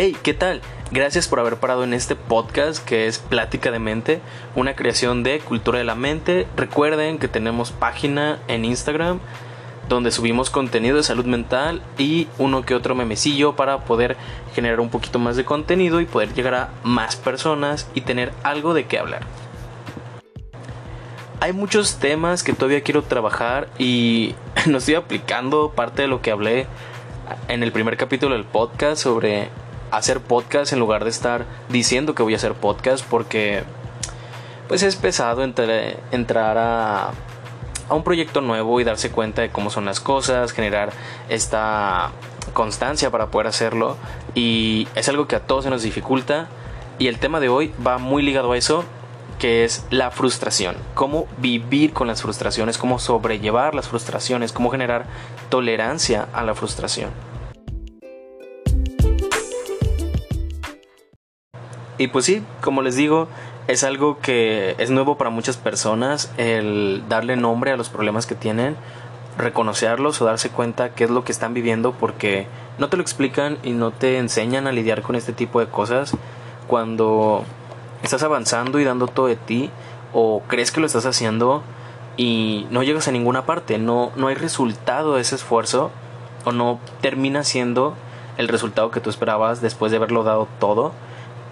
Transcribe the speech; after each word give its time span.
Hey, 0.00 0.16
¿qué 0.22 0.32
tal? 0.32 0.60
Gracias 0.92 1.26
por 1.26 1.40
haber 1.40 1.56
parado 1.56 1.82
en 1.82 1.92
este 1.92 2.14
podcast 2.14 2.84
que 2.84 3.08
es 3.08 3.18
Plática 3.18 3.72
de 3.72 3.80
Mente, 3.80 4.20
una 4.54 4.76
creación 4.76 5.24
de 5.24 5.40
Cultura 5.40 5.78
de 5.78 5.84
la 5.84 5.96
Mente. 5.96 6.46
Recuerden 6.56 7.18
que 7.18 7.26
tenemos 7.26 7.72
página 7.72 8.38
en 8.46 8.64
Instagram 8.64 9.18
donde 9.88 10.12
subimos 10.12 10.50
contenido 10.50 10.98
de 10.98 11.02
salud 11.02 11.24
mental 11.24 11.82
y 11.98 12.28
uno 12.38 12.62
que 12.62 12.76
otro 12.76 12.94
memecillo 12.94 13.56
para 13.56 13.86
poder 13.86 14.16
generar 14.54 14.78
un 14.78 14.88
poquito 14.88 15.18
más 15.18 15.34
de 15.34 15.44
contenido 15.44 16.00
y 16.00 16.04
poder 16.04 16.32
llegar 16.32 16.54
a 16.54 16.70
más 16.84 17.16
personas 17.16 17.90
y 17.92 18.02
tener 18.02 18.32
algo 18.44 18.74
de 18.74 18.86
qué 18.86 19.00
hablar. 19.00 19.22
Hay 21.40 21.52
muchos 21.52 21.96
temas 21.96 22.44
que 22.44 22.52
todavía 22.52 22.84
quiero 22.84 23.02
trabajar 23.02 23.66
y 23.80 24.36
no 24.68 24.78
estoy 24.78 24.94
aplicando 24.94 25.72
parte 25.74 26.02
de 26.02 26.08
lo 26.08 26.22
que 26.22 26.30
hablé 26.30 26.68
en 27.48 27.64
el 27.64 27.72
primer 27.72 27.96
capítulo 27.96 28.36
del 28.36 28.44
podcast 28.44 29.02
sobre 29.02 29.48
hacer 29.90 30.20
podcast 30.20 30.72
en 30.72 30.78
lugar 30.78 31.04
de 31.04 31.10
estar 31.10 31.44
diciendo 31.68 32.14
que 32.14 32.22
voy 32.22 32.34
a 32.34 32.36
hacer 32.36 32.54
podcast 32.54 33.04
porque 33.04 33.64
pues 34.68 34.82
es 34.82 34.96
pesado 34.96 35.42
entrar 35.42 36.58
a, 36.58 37.10
a 37.88 37.94
un 37.94 38.04
proyecto 38.04 38.40
nuevo 38.40 38.80
y 38.80 38.84
darse 38.84 39.10
cuenta 39.10 39.42
de 39.42 39.50
cómo 39.50 39.70
son 39.70 39.84
las 39.84 40.00
cosas, 40.00 40.52
generar 40.52 40.92
esta 41.28 42.10
constancia 42.52 43.10
para 43.10 43.28
poder 43.28 43.46
hacerlo. 43.46 43.96
Y 44.34 44.88
es 44.94 45.08
algo 45.08 45.26
que 45.26 45.36
a 45.36 45.40
todos 45.40 45.64
se 45.64 45.70
nos 45.70 45.82
dificulta. 45.82 46.48
Y 46.98 47.06
el 47.06 47.18
tema 47.18 47.40
de 47.40 47.48
hoy 47.48 47.72
va 47.84 47.98
muy 47.98 48.22
ligado 48.22 48.52
a 48.52 48.58
eso 48.58 48.84
que 49.38 49.64
es 49.64 49.86
la 49.90 50.10
frustración, 50.10 50.74
cómo 50.94 51.28
vivir 51.38 51.92
con 51.92 52.08
las 52.08 52.22
frustraciones, 52.22 52.76
cómo 52.76 52.98
sobrellevar 52.98 53.74
las 53.74 53.88
frustraciones, 53.88 54.52
cómo 54.52 54.70
generar 54.70 55.06
tolerancia 55.48 56.28
a 56.32 56.42
la 56.42 56.56
frustración. 56.56 57.10
Y 61.98 62.06
pues 62.06 62.24
sí, 62.24 62.42
como 62.60 62.80
les 62.82 62.94
digo, 62.94 63.28
es 63.66 63.82
algo 63.82 64.18
que 64.20 64.76
es 64.78 64.90
nuevo 64.90 65.18
para 65.18 65.30
muchas 65.30 65.56
personas 65.56 66.32
el 66.38 67.02
darle 67.08 67.36
nombre 67.36 67.72
a 67.72 67.76
los 67.76 67.88
problemas 67.88 68.26
que 68.26 68.36
tienen, 68.36 68.76
reconocerlos 69.36 70.22
o 70.22 70.24
darse 70.24 70.48
cuenta 70.48 70.90
qué 70.90 71.04
es 71.04 71.10
lo 71.10 71.24
que 71.24 71.32
están 71.32 71.54
viviendo 71.54 71.92
porque 71.92 72.46
no 72.78 72.88
te 72.88 72.96
lo 72.96 73.02
explican 73.02 73.58
y 73.64 73.72
no 73.72 73.90
te 73.90 74.18
enseñan 74.18 74.68
a 74.68 74.72
lidiar 74.72 75.02
con 75.02 75.16
este 75.16 75.32
tipo 75.32 75.58
de 75.58 75.66
cosas. 75.66 76.12
Cuando 76.68 77.44
estás 78.02 78.22
avanzando 78.22 78.78
y 78.78 78.84
dando 78.84 79.08
todo 79.08 79.26
de 79.26 79.36
ti 79.36 79.70
o 80.12 80.42
crees 80.46 80.70
que 80.70 80.80
lo 80.80 80.86
estás 80.86 81.04
haciendo 81.04 81.62
y 82.16 82.66
no 82.70 82.84
llegas 82.84 83.08
a 83.08 83.12
ninguna 83.12 83.44
parte, 83.44 83.78
no, 83.78 84.12
no 84.14 84.28
hay 84.28 84.36
resultado 84.36 85.16
de 85.16 85.22
ese 85.22 85.34
esfuerzo 85.34 85.90
o 86.44 86.52
no 86.52 86.78
termina 87.00 87.42
siendo 87.42 87.94
el 88.36 88.46
resultado 88.46 88.92
que 88.92 89.00
tú 89.00 89.10
esperabas 89.10 89.60
después 89.60 89.90
de 89.90 89.96
haberlo 89.96 90.22
dado 90.22 90.46
todo 90.60 90.92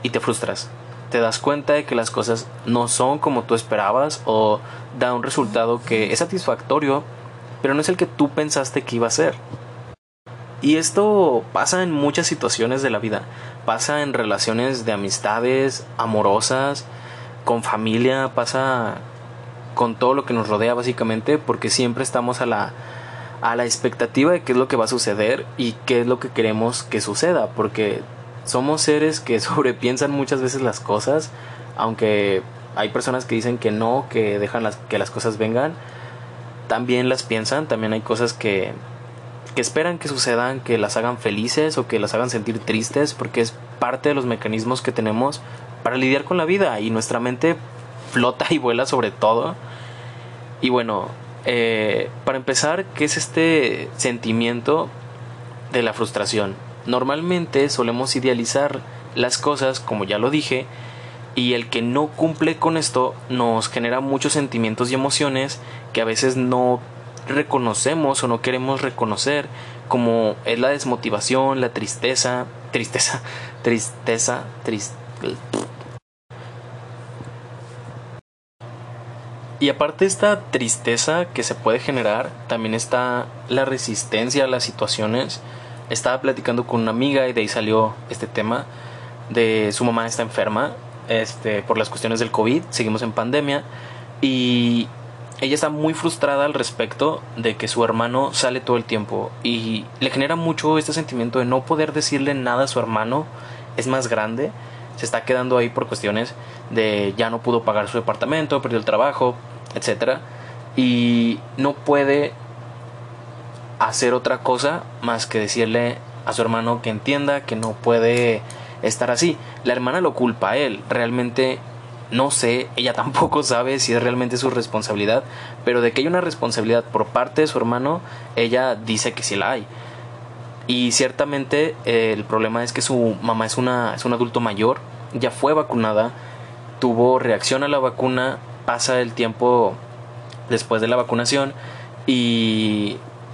y 0.07 0.11
te 0.11 0.21
frustras. 0.21 0.71
Te 1.11 1.19
das 1.19 1.39
cuenta 1.41 1.73
de 1.73 1.85
que 1.85 1.97
las 1.97 2.11
cosas 2.11 2.47
no 2.65 2.87
son 2.87 3.19
como 3.19 3.43
tú 3.43 3.55
esperabas 3.55 4.23
o 4.25 4.61
da 4.99 5.15
un 5.15 5.25
resultado 5.25 5.81
que 5.85 6.13
es 6.13 6.21
satisfactorio, 6.21 7.03
pero 7.61 7.75
no 7.75 7.81
es 7.81 7.89
el 7.89 7.97
que 7.97 8.07
tú 8.07 8.31
pensaste 8.31 8.83
que 8.83 8.97
iba 8.97 9.09
a 9.09 9.11
ser. 9.11 9.35
Y 10.63 10.77
esto 10.77 11.45
pasa 11.53 11.83
en 11.83 11.91
muchas 11.91 12.29
situaciones 12.29 12.83
de 12.83 12.91
la 12.91 13.01
vida. 13.01 13.23
Pasa 13.65 14.03
en 14.03 14.15
relaciones 14.15 14.85
de 14.87 14.93
amistades, 14.93 15.85
amorosas, 15.97 16.85
con 17.45 17.63
familia, 17.63 18.33
pasa 18.35 18.99
con 19.75 19.97
todo 19.97 20.15
lo 20.15 20.25
que 20.25 20.35
nos 20.35 20.49
rodea 20.49 20.75
básicamente, 20.75 21.37
porque 21.37 21.69
siempre 21.69 22.05
estamos 22.05 22.41
a 22.41 22.47
la 22.47 22.73
a 23.43 23.55
la 23.55 23.67
expectativa 23.67 24.33
de 24.33 24.43
qué 24.43 24.53
es 24.53 24.59
lo 24.59 24.67
que 24.67 24.77
va 24.77 24.87
a 24.87 24.89
suceder 24.89 25.45
y 25.59 25.73
qué 25.85 26.01
es 26.01 26.07
lo 26.07 26.19
que 26.19 26.31
queremos 26.31 26.85
que 26.85 27.03
suceda, 27.03 27.49
porque 27.49 28.03
somos 28.47 28.81
seres 28.81 29.21
que 29.21 29.39
sobrepiensan 29.41 30.11
muchas 30.11 30.41
veces 30.41 30.63
las 30.63 30.81
cosas, 30.81 31.31
aunque 31.77 32.43
hay 32.75 32.89
personas 32.89 33.27
que 33.27 33.35
dicen 33.35 33.59
que 33.59 33.71
no, 33.71 34.07
que 34.09 34.39
dejan 34.39 34.63
las, 34.63 34.77
que 34.77 34.99
las 34.99 35.11
cosas 35.11 35.37
vengan, 35.37 35.75
también 36.69 37.09
las 37.09 37.23
piensan, 37.23 37.67
también 37.67 37.93
hay 37.93 38.01
cosas 38.01 38.33
que 38.33 38.73
que 39.57 39.63
esperan 39.63 39.99
que 39.99 40.07
sucedan, 40.07 40.61
que 40.61 40.77
las 40.77 40.99
hagan 40.99 41.17
felices 41.17 41.79
o 41.79 41.89
que 41.89 41.99
las 41.99 42.13
hagan 42.13 42.29
sentir 42.29 42.59
tristes, 42.59 43.15
porque 43.15 43.41
es 43.41 43.55
parte 43.79 44.11
de 44.11 44.15
los 44.15 44.27
mecanismos 44.27 44.83
que 44.83 44.93
tenemos 44.93 45.41
para 45.83 45.97
lidiar 45.97 46.25
con 46.25 46.37
la 46.37 46.45
vida 46.45 46.79
y 46.79 46.91
nuestra 46.91 47.21
mente 47.21 47.57
flota 48.13 48.45
y 48.51 48.59
vuela 48.59 48.85
sobre 48.85 49.11
todo. 49.11 49.55
Y 50.61 50.69
bueno, 50.69 51.09
eh, 51.47 52.11
para 52.27 52.37
empezar, 52.37 52.85
¿qué 52.95 53.07
es 53.07 53.17
este 53.17 53.89
sentimiento 53.97 54.91
de 55.73 55.83
la 55.83 55.95
frustración? 55.95 56.55
Normalmente 56.87 57.69
solemos 57.69 58.17
idealizar 58.17 58.81
las 59.15 59.39
cosas, 59.39 59.81
como 59.81 60.05
ya 60.05 60.19
lo 60.19 60.31
dije, 60.31 60.67
y 61.35 61.55
el 61.55 61.69
que 61.69 61.83
no 61.83 62.09
cumple 62.09 62.57
con 62.57 62.77
esto 62.77 63.15
nos 63.29 63.69
genera 63.69 64.01
muchos 64.01 64.33
sentimientos 64.33 64.91
y 64.91 64.95
emociones 64.95 65.61
que 65.93 66.01
a 66.01 66.05
veces 66.05 66.37
no 66.37 66.81
reconocemos 67.29 68.23
o 68.23 68.29
no 68.29 68.41
queremos 68.41 68.83
reconocer, 68.83 69.49
como 69.89 70.37
es 70.45 70.59
la 70.59 70.69
desmotivación, 70.69 71.61
la 71.61 71.71
tristeza, 71.71 72.47
tristeza, 72.73 73.23
tristeza, 73.63 74.45
tristeza. 74.65 74.97
Y 79.59 79.71
aparte 79.71 80.05
de 80.05 80.09
esta 80.09 80.43
tristeza 80.51 81.27
que 81.33 81.43
se 81.43 81.55
puede 81.55 81.79
generar, 81.79 82.31
también 82.47 82.75
está 82.75 83.27
la 83.49 83.65
resistencia 83.65 84.45
a 84.45 84.49
las 84.49 84.65
situaciones. 84.65 85.41
Estaba 85.91 86.21
platicando 86.21 86.67
con 86.67 86.81
una 86.83 86.91
amiga 86.91 87.29
y 87.29 87.33
de 87.33 87.41
ahí 87.43 87.49
salió 87.49 87.95
este 88.11 88.27
tema 88.27 88.67
de 89.31 89.71
su 89.73 89.85
mamá 89.85 90.07
está 90.07 90.23
enferma 90.23 90.73
este, 91.09 91.63
por 91.63 91.79
las 91.79 91.89
cuestiones 91.89 92.21
del 92.21 92.31
COVID, 92.31 92.63
seguimos 92.71 93.03
en 93.03 93.13
pandemia 93.13 93.65
y 94.21 94.89
ella 95.41 95.55
está 95.55 95.69
muy 95.69 95.95
frustrada 95.95 96.45
al 96.45 96.55
respecto 96.55 97.23
de 97.37 97.57
que 97.57 97.69
su 97.69 97.85
hermano 97.85 98.33
sale 98.33 98.61
todo 98.61 98.77
el 98.77 98.85
tiempo 98.85 99.31
y 99.43 99.85
le 100.01 100.11
genera 100.11 100.37
mucho 100.37 100.79
este 100.79 100.93
sentimiento 100.93 101.39
de 101.39 101.45
no 101.45 101.65
poder 101.65 101.93
decirle 101.93 102.35
nada 102.35 102.65
a 102.65 102.69
su 102.69 102.79
hermano, 102.79 103.27
es 103.77 103.87
más 103.87 104.09
grande, 104.09 104.51
se 104.97 105.05
está 105.05 105.25
quedando 105.25 105.59
ahí 105.59 105.69
por 105.69 105.87
cuestiones 105.87 106.35
de 106.71 107.13
ya 107.17 107.29
no 107.31 107.41
pudo 107.41 107.63
pagar 107.63 107.89
su 107.89 107.99
departamento, 107.99 108.63
perdió 108.63 108.79
el 108.79 108.85
trabajo, 108.85 109.35
etc. 109.75 110.21
Y 110.75 111.39
no 111.59 111.75
puede 111.75 112.33
hacer 113.79 114.15
otra 114.15 114.39
cosa 114.39 114.83
más 115.03 115.27
que 115.27 115.39
decirle 115.39 115.99
a 116.25 116.33
su 116.33 116.43
hermano 116.43 116.83
que 116.83 116.91
entienda 116.91 117.43
que 117.43 117.57
no 117.57 117.73
puede 117.73 118.43
estar 118.83 119.11
así. 119.11 119.37
La 119.65 119.73
hermana 119.73 120.01
lo 120.01 120.15
culpa 120.15 120.51
a 120.51 120.57
él, 120.57 120.83
realmente 120.89 121.59
no 122.11 122.31
sé, 122.31 122.69
ella 122.77 122.93
tampoco 122.95 123.43
sabe 123.43 123.79
si 123.79 123.93
es 123.93 124.03
realmente 124.03 124.37
su 124.37 124.51
responsabilidad, 124.51 125.25
pero 125.65 125.81
de 125.81 125.93
que 125.93 126.03
hay 126.03 126.07
una 126.07 126.21
responsabilidad 126.21 126.85
por 126.85 127.07
parte 127.07 127.43
de 127.43 127.47
su 127.47 127.59
hermano, 127.59 128.01
ella 128.37 128.75
dice 128.75 129.13
que 129.13 129.23
sí 129.23 129.37
la 129.37 129.53
hay. 129.53 129.67
Y 130.69 130.93
ciertamente 130.93 131.77
eh, 131.85 132.13
el 132.13 132.25
problema 132.25 132.65
es 132.65 132.73
que 132.73 132.83
su 132.83 133.17
mamá 133.23 133.47
es, 133.47 133.57
una, 133.57 133.95
es 133.95 134.05
un 134.05 134.13
adulto 134.13 134.41
mayor, 134.41 134.79
ya 135.15 135.31
fue 135.31 135.53
vacunada, 135.53 136.11
tuvo 136.81 137.19
reacción 137.19 137.63
a 137.63 137.69
la 137.69 137.79
vacuna, 137.79 138.39
pasa 138.65 139.01
el 139.01 139.13
tiempo 139.13 139.75
después 140.51 140.81
de 140.81 140.89
la 140.89 140.97
vacunación 140.97 141.53
y 142.07 142.86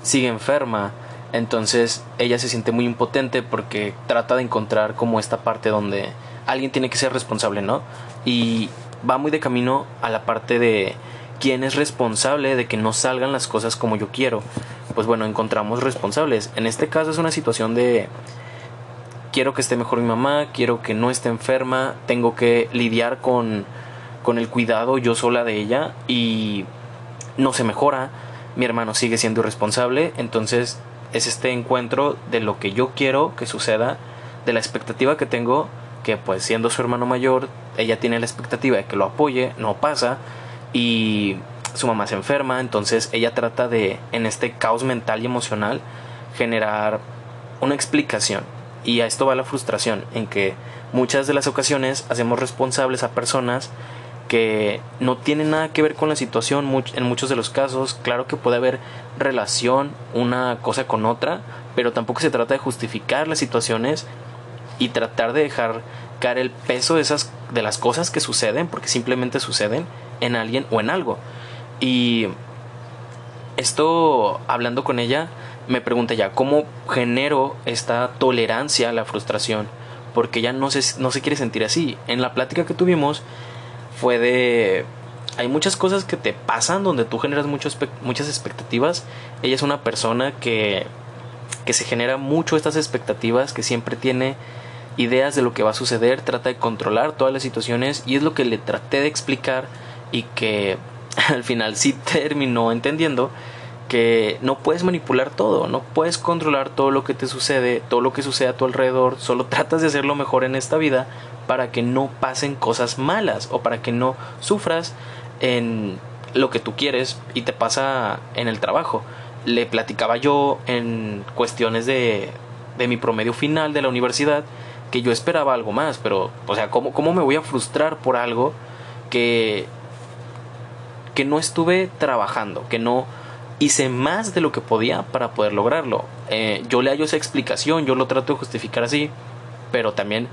sigue 0.02 0.28
enferma. 0.28 0.92
Entonces 1.32 2.04
ella 2.18 2.38
se 2.38 2.48
siente 2.48 2.72
muy 2.72 2.84
impotente 2.84 3.42
porque 3.42 3.94
trata 4.06 4.36
de 4.36 4.42
encontrar 4.42 4.94
como 4.94 5.18
esta 5.18 5.38
parte 5.38 5.70
donde 5.70 6.10
alguien 6.46 6.70
tiene 6.70 6.90
que 6.90 6.98
ser 6.98 7.12
responsable, 7.12 7.62
¿no? 7.62 7.82
Y 8.24 8.68
va 9.08 9.18
muy 9.18 9.30
de 9.30 9.40
camino 9.40 9.86
a 10.02 10.10
la 10.10 10.22
parte 10.22 10.58
de 10.58 10.94
quién 11.40 11.64
es 11.64 11.74
responsable 11.74 12.54
de 12.54 12.66
que 12.66 12.76
no 12.76 12.92
salgan 12.92 13.32
las 13.32 13.48
cosas 13.48 13.76
como 13.76 13.96
yo 13.96 14.08
quiero. 14.08 14.42
Pues 14.94 15.06
bueno, 15.06 15.24
encontramos 15.24 15.82
responsables. 15.82 16.50
En 16.54 16.66
este 16.66 16.88
caso 16.88 17.10
es 17.10 17.18
una 17.18 17.30
situación 17.30 17.74
de 17.74 18.08
quiero 19.32 19.54
que 19.54 19.62
esté 19.62 19.76
mejor 19.76 20.00
mi 20.00 20.06
mamá, 20.06 20.48
quiero 20.52 20.82
que 20.82 20.94
no 20.94 21.10
esté 21.10 21.30
enferma, 21.30 21.94
tengo 22.06 22.36
que 22.36 22.68
lidiar 22.72 23.18
con, 23.18 23.64
con 24.22 24.38
el 24.38 24.48
cuidado 24.48 24.98
yo 24.98 25.14
sola 25.14 25.42
de 25.42 25.56
ella 25.56 25.94
y 26.06 26.66
no 27.38 27.52
se 27.52 27.64
mejora, 27.64 28.10
mi 28.56 28.64
hermano 28.64 28.94
sigue 28.94 29.18
siendo 29.18 29.40
irresponsable, 29.40 30.12
entonces 30.16 30.78
es 31.12 31.26
este 31.26 31.50
encuentro 31.50 32.16
de 32.30 32.40
lo 32.40 32.58
que 32.58 32.72
yo 32.72 32.90
quiero 32.94 33.34
que 33.36 33.46
suceda, 33.46 33.98
de 34.46 34.52
la 34.52 34.60
expectativa 34.60 35.16
que 35.16 35.26
tengo 35.26 35.68
que 36.02 36.16
pues 36.16 36.42
siendo 36.42 36.68
su 36.70 36.82
hermano 36.82 37.06
mayor, 37.06 37.48
ella 37.76 38.00
tiene 38.00 38.18
la 38.18 38.26
expectativa 38.26 38.76
de 38.76 38.84
que 38.84 38.96
lo 38.96 39.04
apoye, 39.04 39.52
no 39.56 39.74
pasa 39.74 40.18
y 40.72 41.36
su 41.74 41.86
mamá 41.86 42.06
se 42.06 42.14
enferma, 42.14 42.60
entonces 42.60 43.08
ella 43.12 43.34
trata 43.34 43.68
de, 43.68 43.98
en 44.10 44.26
este 44.26 44.52
caos 44.52 44.84
mental 44.84 45.22
y 45.22 45.26
emocional, 45.26 45.80
generar 46.36 47.00
una 47.60 47.74
explicación. 47.74 48.44
Y 48.84 49.00
a 49.00 49.06
esto 49.06 49.26
va 49.26 49.34
la 49.34 49.44
frustración, 49.44 50.04
en 50.12 50.26
que 50.26 50.54
muchas 50.92 51.26
de 51.26 51.34
las 51.34 51.46
ocasiones 51.46 52.04
hacemos 52.08 52.38
responsables 52.38 53.04
a 53.04 53.10
personas 53.10 53.70
que 54.32 54.80
no 54.98 55.18
tienen 55.18 55.50
nada 55.50 55.74
que 55.74 55.82
ver 55.82 55.94
con 55.94 56.08
la 56.08 56.16
situación 56.16 56.82
en 56.94 57.02
muchos 57.02 57.28
de 57.28 57.36
los 57.36 57.50
casos. 57.50 57.92
Claro 58.00 58.26
que 58.26 58.38
puede 58.38 58.56
haber 58.56 58.78
relación 59.18 59.90
una 60.14 60.56
cosa 60.62 60.86
con 60.86 61.04
otra, 61.04 61.42
pero 61.76 61.92
tampoco 61.92 62.22
se 62.22 62.30
trata 62.30 62.54
de 62.54 62.58
justificar 62.58 63.28
las 63.28 63.38
situaciones 63.38 64.06
y 64.78 64.88
tratar 64.88 65.34
de 65.34 65.42
dejar 65.42 65.82
caer 66.18 66.38
el 66.38 66.48
peso 66.48 66.94
de 66.94 67.02
esas 67.02 67.30
de 67.50 67.60
las 67.60 67.76
cosas 67.76 68.10
que 68.10 68.20
suceden 68.20 68.68
porque 68.68 68.88
simplemente 68.88 69.38
suceden 69.38 69.84
en 70.20 70.34
alguien 70.34 70.64
o 70.70 70.80
en 70.80 70.88
algo. 70.88 71.18
Y 71.78 72.28
esto 73.58 74.40
hablando 74.46 74.82
con 74.82 74.98
ella 74.98 75.28
me 75.68 75.82
pregunta 75.82 76.14
ya 76.14 76.30
cómo 76.30 76.64
genero 76.88 77.54
esta 77.66 78.12
tolerancia 78.18 78.88
a 78.88 78.92
la 78.94 79.04
frustración 79.04 79.68
porque 80.14 80.38
ella 80.38 80.54
no 80.54 80.70
se, 80.70 80.98
no 81.02 81.10
se 81.10 81.20
quiere 81.20 81.36
sentir 81.36 81.64
así. 81.64 81.98
En 82.06 82.22
la 82.22 82.32
plática 82.32 82.64
que 82.64 82.72
tuvimos 82.72 83.22
fue 84.02 84.18
de 84.18 84.84
hay 85.38 85.46
muchas 85.46 85.76
cosas 85.76 86.04
que 86.04 86.16
te 86.16 86.32
pasan 86.32 86.82
donde 86.82 87.04
tú 87.04 87.18
generas 87.18 87.46
muchas 87.46 88.28
expectativas. 88.28 89.04
Ella 89.44 89.54
es 89.54 89.62
una 89.62 89.82
persona 89.82 90.32
que 90.32 90.86
que 91.64 91.72
se 91.72 91.84
genera 91.84 92.16
mucho 92.16 92.56
estas 92.56 92.74
expectativas 92.74 93.52
que 93.52 93.62
siempre 93.62 93.94
tiene 93.94 94.34
ideas 94.96 95.36
de 95.36 95.42
lo 95.42 95.54
que 95.54 95.62
va 95.62 95.70
a 95.70 95.74
suceder, 95.74 96.20
trata 96.20 96.48
de 96.48 96.56
controlar 96.56 97.12
todas 97.12 97.32
las 97.32 97.44
situaciones 97.44 98.02
y 98.04 98.16
es 98.16 98.24
lo 98.24 98.34
que 98.34 98.44
le 98.44 98.58
traté 98.58 99.00
de 99.00 99.06
explicar 99.06 99.66
y 100.10 100.24
que 100.34 100.78
al 101.28 101.44
final 101.44 101.76
sí 101.76 101.92
terminó 101.92 102.72
entendiendo 102.72 103.30
que 103.92 104.38
no 104.40 104.56
puedes 104.56 104.84
manipular 104.84 105.28
todo, 105.28 105.66
no 105.66 105.80
puedes 105.80 106.16
controlar 106.16 106.70
todo 106.70 106.90
lo 106.90 107.04
que 107.04 107.12
te 107.12 107.26
sucede, 107.26 107.82
todo 107.90 108.00
lo 108.00 108.14
que 108.14 108.22
sucede 108.22 108.48
a 108.48 108.56
tu 108.56 108.64
alrededor, 108.64 109.16
solo 109.18 109.44
tratas 109.50 109.82
de 109.82 109.88
hacerlo 109.88 110.14
mejor 110.14 110.44
en 110.44 110.56
esta 110.56 110.78
vida 110.78 111.06
para 111.46 111.70
que 111.72 111.82
no 111.82 112.08
pasen 112.18 112.54
cosas 112.54 112.98
malas 112.98 113.50
o 113.52 113.60
para 113.60 113.82
que 113.82 113.92
no 113.92 114.16
sufras 114.40 114.94
en 115.40 115.98
lo 116.32 116.48
que 116.48 116.58
tú 116.58 116.72
quieres 116.74 117.20
y 117.34 117.42
te 117.42 117.52
pasa 117.52 118.20
en 118.34 118.48
el 118.48 118.60
trabajo. 118.60 119.02
Le 119.44 119.66
platicaba 119.66 120.16
yo 120.16 120.58
en 120.66 121.22
cuestiones 121.34 121.84
de, 121.84 122.30
de 122.78 122.88
mi 122.88 122.96
promedio 122.96 123.34
final 123.34 123.74
de 123.74 123.82
la 123.82 123.90
universidad 123.90 124.42
que 124.90 125.02
yo 125.02 125.12
esperaba 125.12 125.52
algo 125.52 125.72
más, 125.72 125.98
pero, 125.98 126.30
o 126.46 126.54
sea, 126.54 126.70
¿cómo, 126.70 126.94
cómo 126.94 127.12
me 127.12 127.20
voy 127.20 127.36
a 127.36 127.42
frustrar 127.42 127.98
por 127.98 128.16
algo 128.16 128.54
que, 129.10 129.66
que 131.14 131.26
no 131.26 131.38
estuve 131.38 131.90
trabajando, 131.98 132.66
que 132.70 132.78
no 132.78 133.04
hice 133.62 133.88
más 133.88 134.34
de 134.34 134.40
lo 134.40 134.52
que 134.52 134.60
podía 134.60 135.02
para 135.02 135.32
poder 135.32 135.52
lograrlo? 135.52 136.04
Eh, 136.28 136.62
yo 136.68 136.82
le 136.82 136.90
hallo 136.90 137.04
esa 137.04 137.16
explicación, 137.16 137.86
yo 137.86 137.94
lo 137.94 138.06
trato 138.06 138.32
de 138.32 138.38
justificar 138.38 138.84
así, 138.84 139.10
pero 139.70 139.92
también 139.92 140.28